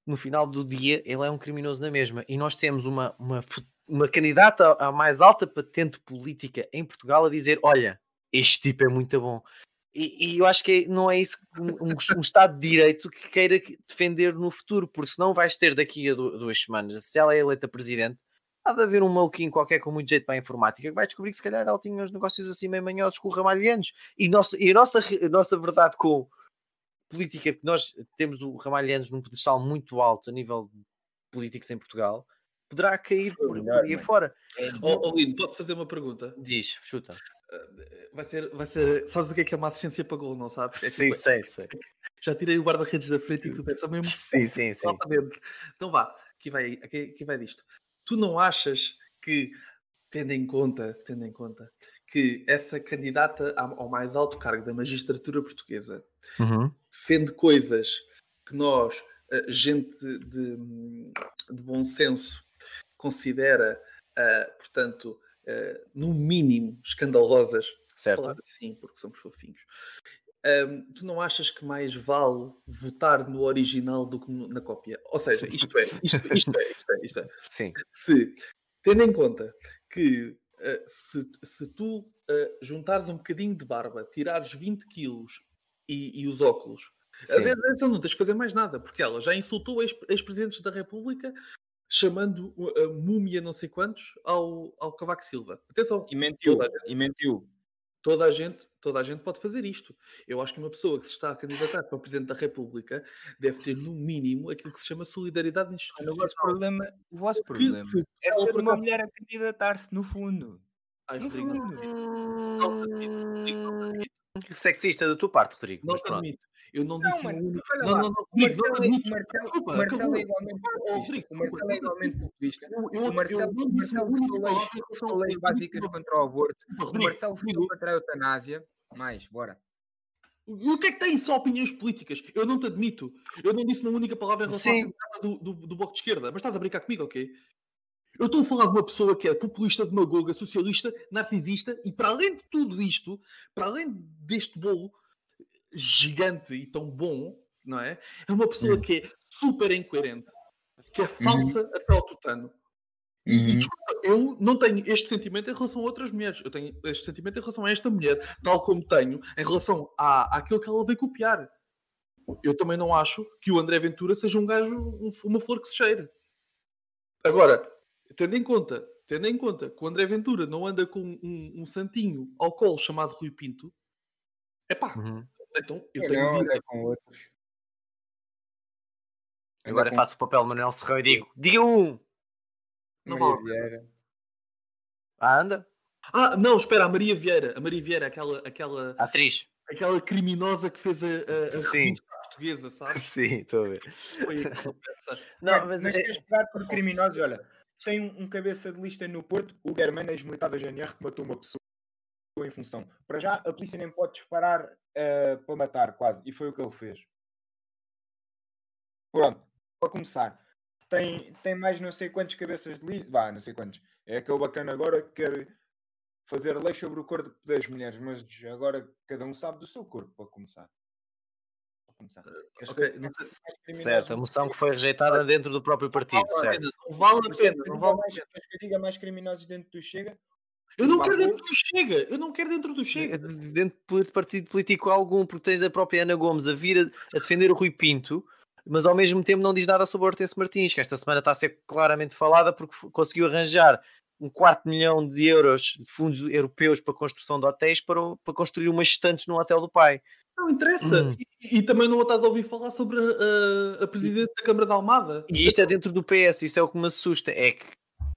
no 0.06 0.16
final 0.16 0.46
do 0.46 0.64
dia 0.64 1.02
ele 1.06 1.24
é 1.26 1.32
um 1.32 1.38
criminoso 1.40 1.82
na 1.82 1.90
mesma 1.90 2.24
e 2.28 2.38
nós 2.38 2.56
temos 2.56 2.86
uma, 2.86 3.16
uma, 3.18 3.42
uma 3.88 4.08
candidata 4.08 4.74
à 4.80 4.92
mais 4.92 5.22
alta 5.22 5.46
patente 5.46 6.00
política 6.00 6.68
em 6.74 6.84
Portugal 6.84 7.26
a 7.26 7.30
dizer 7.30 7.60
olha, 7.64 8.00
este 8.32 8.62
tipo 8.62 8.84
é 8.84 8.88
muito 8.88 9.20
bom 9.22 9.42
e, 9.94 10.34
e 10.36 10.40
eu 10.40 10.46
acho 10.46 10.64
que 10.64 10.84
é- 10.84 10.88
não 10.88 11.10
é 11.10 11.20
isso 11.20 11.38
um, 11.58 11.92
um- 11.94 12.20
Estado 12.20 12.60
de 12.60 12.68
Direito 12.70 13.10
que 13.10 13.30
queira 13.30 13.60
que- 13.60 13.80
defender 13.88 14.34
no 14.34 14.52
futuro, 14.52 14.88
porque 14.88 15.12
senão 15.12 15.34
vais 15.34 15.56
ter 15.56 15.74
daqui 15.74 16.10
a 16.10 16.14
du- 16.14 16.38
duas 16.38 16.62
semanas, 16.62 17.02
se 17.06 17.18
ela 17.18 17.34
é 17.34 17.40
eleita 17.40 17.68
presidente, 17.68 18.20
há 18.66 18.74
de 18.74 18.82
haver 18.82 19.02
um 19.04 19.08
maluquinho 19.08 19.52
qualquer 19.52 19.80
com 19.80 19.92
muito 19.92 20.10
jeito 20.10 20.26
para 20.26 20.36
a 20.36 20.38
informática 20.40 20.90
que 20.90 20.94
vai 20.96 21.06
descobrir 21.06 21.32
que 21.32 21.38
se 21.38 21.44
calhar 21.44 21.66
ela 21.66 21.80
tinha 21.80 22.04
uns 22.04 22.12
negócios 22.12 22.50
assim 22.50 22.68
meio 22.68 22.84
manhosos 22.84 23.20
com 23.20 23.30
o 23.30 23.32
Ramalhianos. 23.32 23.94
E, 24.18 24.28
nosso, 24.28 24.58
e 24.58 24.72
a, 24.72 24.74
nossa, 24.74 25.00
a 25.00 25.30
nossa 25.30 25.58
verdade 25.58 25.96
com 25.96 26.28
política, 27.10 27.54
porque 27.54 27.66
nós 27.66 27.96
temos 28.18 28.42
o 28.42 28.56
Ramalhianos 28.58 29.10
num 29.12 29.22
pedestal 29.22 29.60
muito 29.60 30.02
alto 30.02 30.30
a 30.30 30.34
nível 30.34 30.70
políticos 31.32 31.70
em 31.70 31.78
Portugal, 31.78 32.26
poderá 32.76 32.98
cair 32.98 33.36
por, 33.36 33.54
melhor, 33.54 33.78
por 33.78 33.84
aí 33.86 33.90
mano. 33.92 34.02
afora. 34.02 34.36
Ó 34.82 35.10
oh, 35.10 35.16
Lindo, 35.16 35.36
posso 35.36 35.56
fazer 35.56 35.74
uma 35.74 35.88
pergunta? 35.88 36.34
Diz, 36.38 36.78
chuta. 36.84 37.16
Vai 38.14 38.26
ser, 38.26 38.50
vai 38.50 38.66
ser. 38.66 39.08
Sabes 39.08 39.32
o 39.32 39.36
que 39.36 39.42
é 39.42 39.44
que 39.46 39.54
é 39.54 39.58
uma 39.58 39.68
assistência 39.68 40.04
para 40.04 40.18
gol, 40.18 40.36
não 40.36 40.50
sabes? 40.50 40.84
É 40.84 40.90
Sim, 40.90 41.10
tipo, 41.10 41.22
sei, 41.22 41.44
sei. 41.44 41.68
já 42.22 42.34
tirei 42.36 42.58
o 42.58 42.64
guarda-redes 42.64 43.10
da 43.10 43.20
frente 43.20 43.48
e 43.48 43.54
tudo 43.54 43.72
é 43.72 43.76
só 43.76 43.88
mesmo 43.88 44.04
Sim, 44.12 44.48
sim, 44.48 44.74
sim. 44.74 44.98
dentro. 45.08 45.40
Então 45.76 45.92
vá, 45.92 46.14
aqui 46.38 46.50
vai, 46.50 46.74
aqui, 46.84 47.14
aqui 47.14 47.26
vai 47.26 47.38
disto. 47.38 47.64
Tu 48.06 48.18
não 48.18 48.40
achas 48.40 48.96
que, 49.22 49.52
tendo 50.10 50.32
em 50.32 50.46
conta, 50.46 50.98
tendo 51.06 51.26
em 51.26 51.32
conta 51.32 51.72
que 52.08 52.44
essa 52.48 52.80
candidata 52.80 53.54
ao 53.58 53.82
ao 53.84 53.90
mais 53.90 54.16
alto 54.16 54.38
cargo 54.38 54.64
da 54.66 54.74
magistratura 54.74 55.42
portuguesa 55.42 56.04
Uhum. 56.40 56.72
defende 56.92 57.32
coisas 57.34 57.90
que 58.48 58.56
nós, 58.56 59.04
eh, 59.32 59.46
gente 59.50 59.98
de, 60.20 60.58
de 60.58 61.62
bom 61.64 61.84
senso, 61.84 62.45
considera, 63.06 63.80
eh, 64.18 64.46
portanto, 64.58 65.22
eh, 65.46 65.80
no 65.94 66.12
mínimo 66.12 66.80
escandalosas, 66.84 67.68
Certo. 67.96 68.24
falar 68.24 68.36
assim, 68.40 68.74
porque 68.74 69.00
somos 69.00 69.20
fofinhos. 69.20 69.64
Ahm, 70.44 70.92
tu 70.94 71.06
não 71.06 71.22
achas 71.22 71.52
que 71.52 71.64
mais 71.64 71.96
vale 71.96 72.52
votar 72.68 73.30
no 73.30 73.42
original 73.44 74.08
do 74.08 74.20
que 74.20 74.32
na 74.32 74.60
cópia? 74.60 75.00
Ou 75.06 75.20
seja, 75.20 75.48
isto 75.48 75.78
é, 75.78 75.84
isto, 76.04 76.34
isto 76.34 76.60
é, 76.60 76.72
isto 76.72 76.92
é, 76.92 77.06
isto 77.06 77.20
é. 77.20 77.28
Sim. 77.42 77.74
Se, 77.92 78.34
tendo 78.82 79.04
em 79.04 79.14
conta 79.14 79.54
que 79.92 80.36
eh, 80.60 80.84
se, 80.88 81.30
se 81.44 81.68
tu 81.74 82.12
eh, 82.28 82.58
juntares 82.62 83.08
um 83.08 83.18
bocadinho 83.18 83.56
de 83.56 83.66
barba, 83.66 84.04
tirares 84.04 84.52
20 84.52 84.88
quilos 84.88 85.44
e, 85.88 86.22
e 86.22 86.28
os 86.28 86.42
óculos, 86.42 86.92
a 87.22 87.26
sim. 87.28 87.44
verdade 87.44 87.84
é 87.84 87.88
não 87.88 88.00
tens 88.00 88.12
de 88.12 88.18
fazer 88.18 88.34
mais 88.34 88.54
nada, 88.54 88.80
porque 88.80 89.02
ela 89.02 89.22
já 89.22 89.34
insultou 89.34 89.82
ex- 89.82 89.96
ex-presidentes 90.10 90.60
da 90.62 90.72
República 90.72 91.32
chamando 91.90 92.54
a 92.78 92.88
múmia 92.94 93.42
não 93.42 93.54
sei 93.54 93.70
quantos 93.70 94.04
ao, 94.24 94.74
ao 94.80 94.92
Cavaco 94.94 95.24
Silva. 95.24 95.62
Atenção, 95.70 96.06
E 96.10 96.16
mentiu, 96.16 96.58
Toda 96.58 96.68
a 96.68 96.92
e 96.92 96.96
mentiu. 96.96 97.48
toda 98.02 98.26
a 98.26 98.32
gente, 98.32 98.68
toda 98.82 99.00
a 99.00 99.04
gente 99.04 99.24
pode 99.24 99.40
fazer 99.42 99.66
isto. 99.66 99.96
Eu 100.28 100.40
acho 100.42 100.54
que 100.54 100.60
uma 100.60 100.70
pessoa 100.70 101.00
que 101.00 101.06
se 101.06 101.12
está 101.14 101.32
a 101.32 101.36
candidatar 101.36 101.84
para 101.84 101.98
Presidente 102.00 102.28
da 102.30 102.36
República 102.36 103.04
deve 103.40 103.62
ter, 103.62 103.76
no 103.76 103.94
mínimo, 103.94 104.50
aquilo 104.52 104.72
que 104.74 104.80
se 104.80 104.88
chama 104.88 105.06
solidariedade 105.06 105.70
O 105.70 105.72
vosso 105.74 105.84
institucional. 105.84 106.30
problema, 106.42 106.86
o 107.12 107.18
vosso 107.18 107.44
problema 107.44 107.80
se 107.80 108.04
é 108.24 108.32
por 108.52 108.62
uma 108.62 108.76
mulher 108.76 109.02
a 109.02 109.06
candidatar-se, 109.08 109.94
no 109.94 110.04
fundo. 110.04 110.62
Ai, 111.08 111.20
No 111.20 111.26
Rodrigo, 111.26 111.54
não 111.54 111.72
fundo. 111.72 111.82
Não. 112.60 113.94
Sexista 114.52 115.08
da 115.08 115.16
tua 115.16 115.30
parte, 115.32 115.54
Rodrigo. 115.54 115.86
Não 115.86 115.94
mas 115.94 116.02
te 116.02 116.06
pronto. 116.06 116.20
admito. 116.20 116.44
Eu 116.76 116.84
não 116.84 117.00
Não, 117.00 117.10
disse 117.10 117.24
mano, 117.24 117.40
uma 117.40 117.48
única. 117.48 117.64
olha 117.72 117.82
Não, 117.84 117.92
não, 117.92 118.02
não, 118.02 118.10
não 118.10 118.26
Marcelo, 118.36 118.76
o 118.76 119.10
Marcelo, 119.10 119.44
Desculpa, 119.44 119.72
o 119.72 119.78
Marcelo 119.78 120.16
é 120.16 120.20
igualmente 120.20 120.62
Oh, 120.66 120.94
populista. 120.94 121.34
O 121.34 121.38
Marcelo 121.38 121.72
é 121.72 121.74
desculpa, 121.74 121.76
igualmente 121.76 122.20
populista. 122.20 122.68
O 122.68 123.14
Marcelo, 123.14 123.54
não 123.54 124.12
palavra 124.12 124.52
leis, 124.52 125.02
ao 125.02 125.18
leis 125.18 125.36
básicas 125.40 125.82
contra 125.82 126.18
o 126.18 126.24
aborto. 126.24 126.56
O 126.82 127.02
Marcelo 127.02 127.36
puxou 127.36 127.68
contra 127.70 127.92
a 127.92 127.94
eutanásia. 127.94 128.64
Mais, 128.94 129.26
bora. 129.28 129.58
E 130.48 130.70
o 130.70 130.78
que 130.78 130.88
é 130.88 130.92
que 130.92 131.00
tem 131.00 131.18
só 131.18 131.38
opiniões 131.38 131.72
políticas? 131.72 132.22
Eu 132.36 132.46
não 132.46 132.60
te 132.60 132.68
admito. 132.68 133.12
Eu 133.42 133.54
não 133.54 133.64
disse 133.64 133.82
uma 133.82 133.92
única 133.92 134.16
palavra 134.18 134.44
em 134.44 134.48
relação 134.50 134.74
Sim. 134.74 134.94
à 135.16 135.20
do, 135.20 135.38
do, 135.40 135.54
do 135.54 135.76
Bloco 135.78 135.94
de 135.94 136.00
Esquerda. 136.00 136.30
Mas 136.30 136.40
estás 136.40 136.56
a 136.58 136.60
brincar 136.60 136.82
comigo, 136.82 137.06
ok? 137.06 137.30
Eu 138.20 138.26
estou 138.26 138.42
a 138.42 138.46
falar 138.46 138.66
de 138.66 138.72
uma 138.72 138.86
pessoa 138.86 139.16
que 139.16 139.30
é 139.30 139.34
populista, 139.34 139.86
demagoga, 139.86 140.34
socialista, 140.34 140.94
narcisista 141.10 141.80
e 141.86 141.92
para 141.92 142.10
além 142.10 142.36
de 142.36 142.44
tudo 142.52 142.82
isto, 142.82 143.20
para 143.54 143.66
além 143.68 143.88
deste 144.20 144.60
bolo 144.60 144.92
gigante 145.74 146.54
e 146.56 146.68
tão 146.68 146.90
bom, 146.90 147.38
não 147.64 147.80
é? 147.80 148.00
É 148.28 148.32
uma 148.32 148.48
pessoa 148.48 148.80
que 148.80 148.98
é 148.98 149.12
super 149.30 149.72
incoerente, 149.72 150.32
que 150.94 151.02
é 151.02 151.08
falsa 151.08 151.62
até 151.74 151.94
ao 151.94 152.06
tutano. 152.06 152.52
E, 153.26 153.52
e, 153.52 153.56
desculpa, 153.58 154.02
eu 154.04 154.38
não 154.40 154.56
tenho 154.58 154.84
este 154.88 155.08
sentimento 155.10 155.50
em 155.50 155.54
relação 155.54 155.82
a 155.82 155.86
outras 155.86 156.12
mulheres. 156.12 156.42
Eu 156.46 156.52
tenho 156.52 156.80
este 156.86 157.06
sentimento 157.06 157.38
em 157.40 157.42
relação 157.42 157.66
a 157.66 157.72
esta 157.72 157.90
mulher, 157.90 158.38
tal 158.44 158.62
como 158.62 158.86
tenho 158.86 159.20
em 159.38 159.44
relação 159.44 159.92
à, 159.98 160.38
àquilo 160.38 160.60
que 160.60 160.70
ela 160.70 160.86
veio 160.86 160.98
copiar. 160.98 161.50
Eu 162.44 162.56
também 162.56 162.78
não 162.78 162.94
acho 162.94 163.26
que 163.42 163.52
o 163.52 163.60
André 163.60 163.80
Ventura 163.80 164.14
seja 164.16 164.38
um 164.40 164.46
gajo, 164.46 164.76
um- 164.78 165.10
uma 165.26 165.40
flor 165.40 165.60
que 165.60 165.68
se 165.68 165.76
cheire. 165.78 166.08
Agora, 167.24 167.68
tendo 168.16 168.36
em 168.36 168.44
conta, 168.44 168.88
tendo 169.08 169.26
em 169.28 169.38
conta 169.38 169.70
que 169.72 169.84
o 169.84 169.88
André 169.88 170.06
Ventura 170.06 170.46
não 170.46 170.66
anda 170.66 170.86
com 170.86 171.02
um, 171.02 171.54
um 171.62 171.66
santinho 171.66 172.32
ao 172.40 172.52
colo 172.52 172.78
chamado 172.78 173.16
Rui 173.16 173.32
Pinto, 173.32 173.74
é 174.70 174.76
pá, 174.76 174.96
Uhum. 174.98 175.26
Então 175.60 175.78
eu 175.94 176.08
tenho 176.08 176.24
não, 176.24 176.32
direito. 176.40 176.52
anda 176.52 176.62
com 176.64 176.84
outros. 176.84 177.20
Agora 179.64 179.90
com 179.90 179.96
faço 179.96 180.16
o 180.16 180.18
papel 180.18 180.46
Manuel 180.46 180.72
Serrão 180.72 181.00
e 181.00 181.04
digo: 181.04 181.32
diga 181.36 181.62
um! 181.62 182.00
Não 183.06 183.18
Maria 183.18 183.36
vale. 183.36 183.44
Vieira. 183.44 183.90
Ah, 185.20 185.40
anda? 185.42 185.68
Ah, 186.14 186.38
não, 186.38 186.58
espera, 186.58 186.86
a 186.86 186.90
Maria 186.90 187.16
Vieira. 187.16 187.58
A 187.58 187.62
Maria 187.62 187.82
Vieira, 187.82 188.08
aquela, 188.08 188.40
aquela, 188.40 188.96
Atriz. 189.00 189.48
aquela 189.70 190.00
criminosa 190.00 190.70
que 190.70 190.80
fez 190.80 191.04
a, 191.04 191.08
a, 191.08 191.58
a 191.58 191.62
Sim. 191.72 191.96
portuguesa, 191.96 192.70
sabes? 192.70 193.04
Sim, 193.12 193.40
estou 193.40 193.66
a 193.66 193.70
ver. 193.70 193.94
Foi 194.24 194.46
aquela 194.46 194.74
peça. 194.74 195.20
Não, 195.42 195.66
mas, 195.66 195.82
mas 195.84 195.96
é- 195.96 196.02
queres 196.02 196.20
pegar 196.22 196.46
por 196.48 196.68
criminosos, 196.68 197.18
olha, 197.18 197.44
tem 197.84 198.02
um, 198.02 198.24
um 198.24 198.30
cabeça 198.30 198.72
de 198.72 198.80
lista 198.80 199.08
no 199.08 199.24
Porto, 199.24 199.56
o 199.64 199.76
Germano, 199.76 200.12
ex-militar 200.12 200.50
da 200.50 200.58
GNR, 200.58 200.96
que 200.96 201.04
matou 201.04 201.26
uma 201.26 201.38
pessoa 201.38 201.60
em 202.44 202.50
função. 202.50 202.86
Para 203.08 203.20
já, 203.20 203.36
a 203.36 203.54
polícia 203.54 203.78
nem 203.78 203.90
pode 203.90 204.14
disparar 204.14 204.70
eh, 204.94 205.38
para 205.38 205.56
matar, 205.56 205.94
quase, 205.96 206.22
e 206.26 206.32
foi 206.34 206.50
o 206.50 206.54
que 206.54 206.62
ele 206.62 206.72
fez. 206.72 207.00
Pronto, 209.12 209.42
para 209.80 209.90
começar, 209.90 210.46
tem, 210.90 211.34
tem 211.36 211.56
mais 211.56 211.80
não 211.80 211.92
sei 211.92 212.10
quantos 212.10 212.36
cabeças 212.36 212.78
de 212.80 212.86
lista, 212.86 213.10
vá, 213.10 213.32
não 213.32 213.40
sei 213.40 213.54
quantos. 213.54 213.82
É 214.06 214.18
aquele 214.18 214.38
bacana 214.40 214.74
agora 214.74 215.02
que 215.02 215.12
quer 215.24 215.48
fazer 216.28 216.58
leis 216.62 216.78
sobre 216.78 217.00
o 217.00 217.06
corpo 217.06 217.34
das 217.46 217.68
mulheres, 217.68 217.98
mas 218.00 218.26
agora 218.52 218.86
cada 219.08 219.24
um 219.24 219.34
sabe 219.34 219.60
do 219.60 219.68
seu 219.68 219.86
corpo, 219.86 220.12
para 220.18 220.26
começar. 220.26 220.70
Para 221.86 221.96
começar. 221.96 222.24
Queres 222.24 222.70
Ok, 222.70 222.86
saber 222.88 223.00
não 223.00 223.12
quem 223.12 223.26
é 223.26 223.30
sei- 223.30 223.40
mais 223.46 223.60
criminosos 223.62 223.84
certo, 223.84 224.14
a 224.14 224.18
moção 224.18 224.50
que 224.50 224.58
foi 224.58 224.72
rejeitada 224.72 225.24
dentro 225.24 225.50
do 225.54 225.64
próprio 225.64 225.90
partido, 225.90 226.26
Vale 226.28 226.48
a 226.48 226.52
pena, 226.52 226.70
não 226.90 226.98
vale 226.98 227.20
a 227.20 227.36
pena, 227.38 227.64
não 227.66 227.80
vale 227.80 227.94
a 227.94 227.98
mais- 227.98 228.14
pena. 228.16 228.28
que 228.52 228.58
diga 228.58 228.78
mais 228.80 228.98
criminosos 228.98 229.46
dentro 229.46 229.72
do 229.72 229.82
Chega? 229.82 230.20
Eu 230.78 230.88
não 230.88 231.00
quero 231.02 231.18
dentro 231.18 231.38
do 231.38 231.54
Chega, 231.56 232.08
eu 232.10 232.18
não 232.18 232.32
quero 232.32 232.50
dentro 232.50 232.74
do 232.74 232.84
Chega. 232.84 233.18
Dentro 233.18 234.04
de 234.04 234.12
partido 234.12 234.50
político 234.50 234.90
algum, 234.90 235.26
porque 235.26 235.52
tens 235.52 235.62
a 235.64 235.70
própria 235.70 236.04
Ana 236.04 236.16
Gomes 236.16 236.48
a 236.48 236.54
vir 236.54 236.78
a, 236.78 237.16
a 237.18 237.20
defender 237.20 237.50
o 237.52 237.56
Rui 237.56 237.72
Pinto, 237.72 238.24
mas 238.68 238.86
ao 238.86 238.96
mesmo 238.96 239.24
tempo 239.24 239.42
não 239.44 239.54
diz 239.54 239.66
nada 239.68 239.86
sobre 239.86 240.06
a 240.06 240.08
Hortense 240.10 240.38
Martins, 240.38 240.74
que 240.74 240.82
esta 240.82 240.98
semana 240.98 241.20
está 241.20 241.32
a 241.32 241.36
ser 241.36 241.60
claramente 241.68 242.14
falada 242.16 242.52
porque 242.52 242.76
conseguiu 242.92 243.28
arranjar 243.28 243.82
um 244.20 244.30
quarto 244.30 244.68
milhão 244.68 245.08
de 245.08 245.26
euros 245.28 245.76
de 245.80 245.86
fundos 245.90 246.22
europeus 246.22 246.80
para 246.80 246.94
a 246.94 246.98
construção 246.98 247.40
de 247.40 247.46
hotéis 247.46 247.80
para, 247.82 248.02
o- 248.02 248.18
para 248.18 248.34
construir 248.34 248.70
umas 248.70 248.88
estantes 248.88 249.28
no 249.28 249.38
hotel 249.38 249.60
do 249.62 249.70
pai. 249.70 250.02
Não 250.38 250.50
interessa. 250.50 251.04
Hum. 251.04 251.16
E, 251.52 251.58
e 251.58 251.62
também 251.62 251.88
não 251.88 252.02
estás 252.02 252.24
a 252.24 252.28
ouvir 252.28 252.44
falar 252.44 252.72
sobre 252.72 252.98
a, 252.98 253.02
a- 253.02 253.84
a 253.84 253.88
Presidente 253.88 254.32
da 254.38 254.44
Câmara 254.44 254.66
da 254.66 254.74
Almada. 254.74 255.26
E 255.32 255.46
isto 255.48 255.60
é 255.60 255.66
dentro 255.66 255.92
do 255.92 256.02
PS, 256.04 256.44
isso 256.44 256.60
é 256.60 256.62
o 256.64 256.68
que 256.68 256.78
me 256.78 256.88
assusta. 256.88 257.32
É 257.32 257.52
que, 257.52 257.66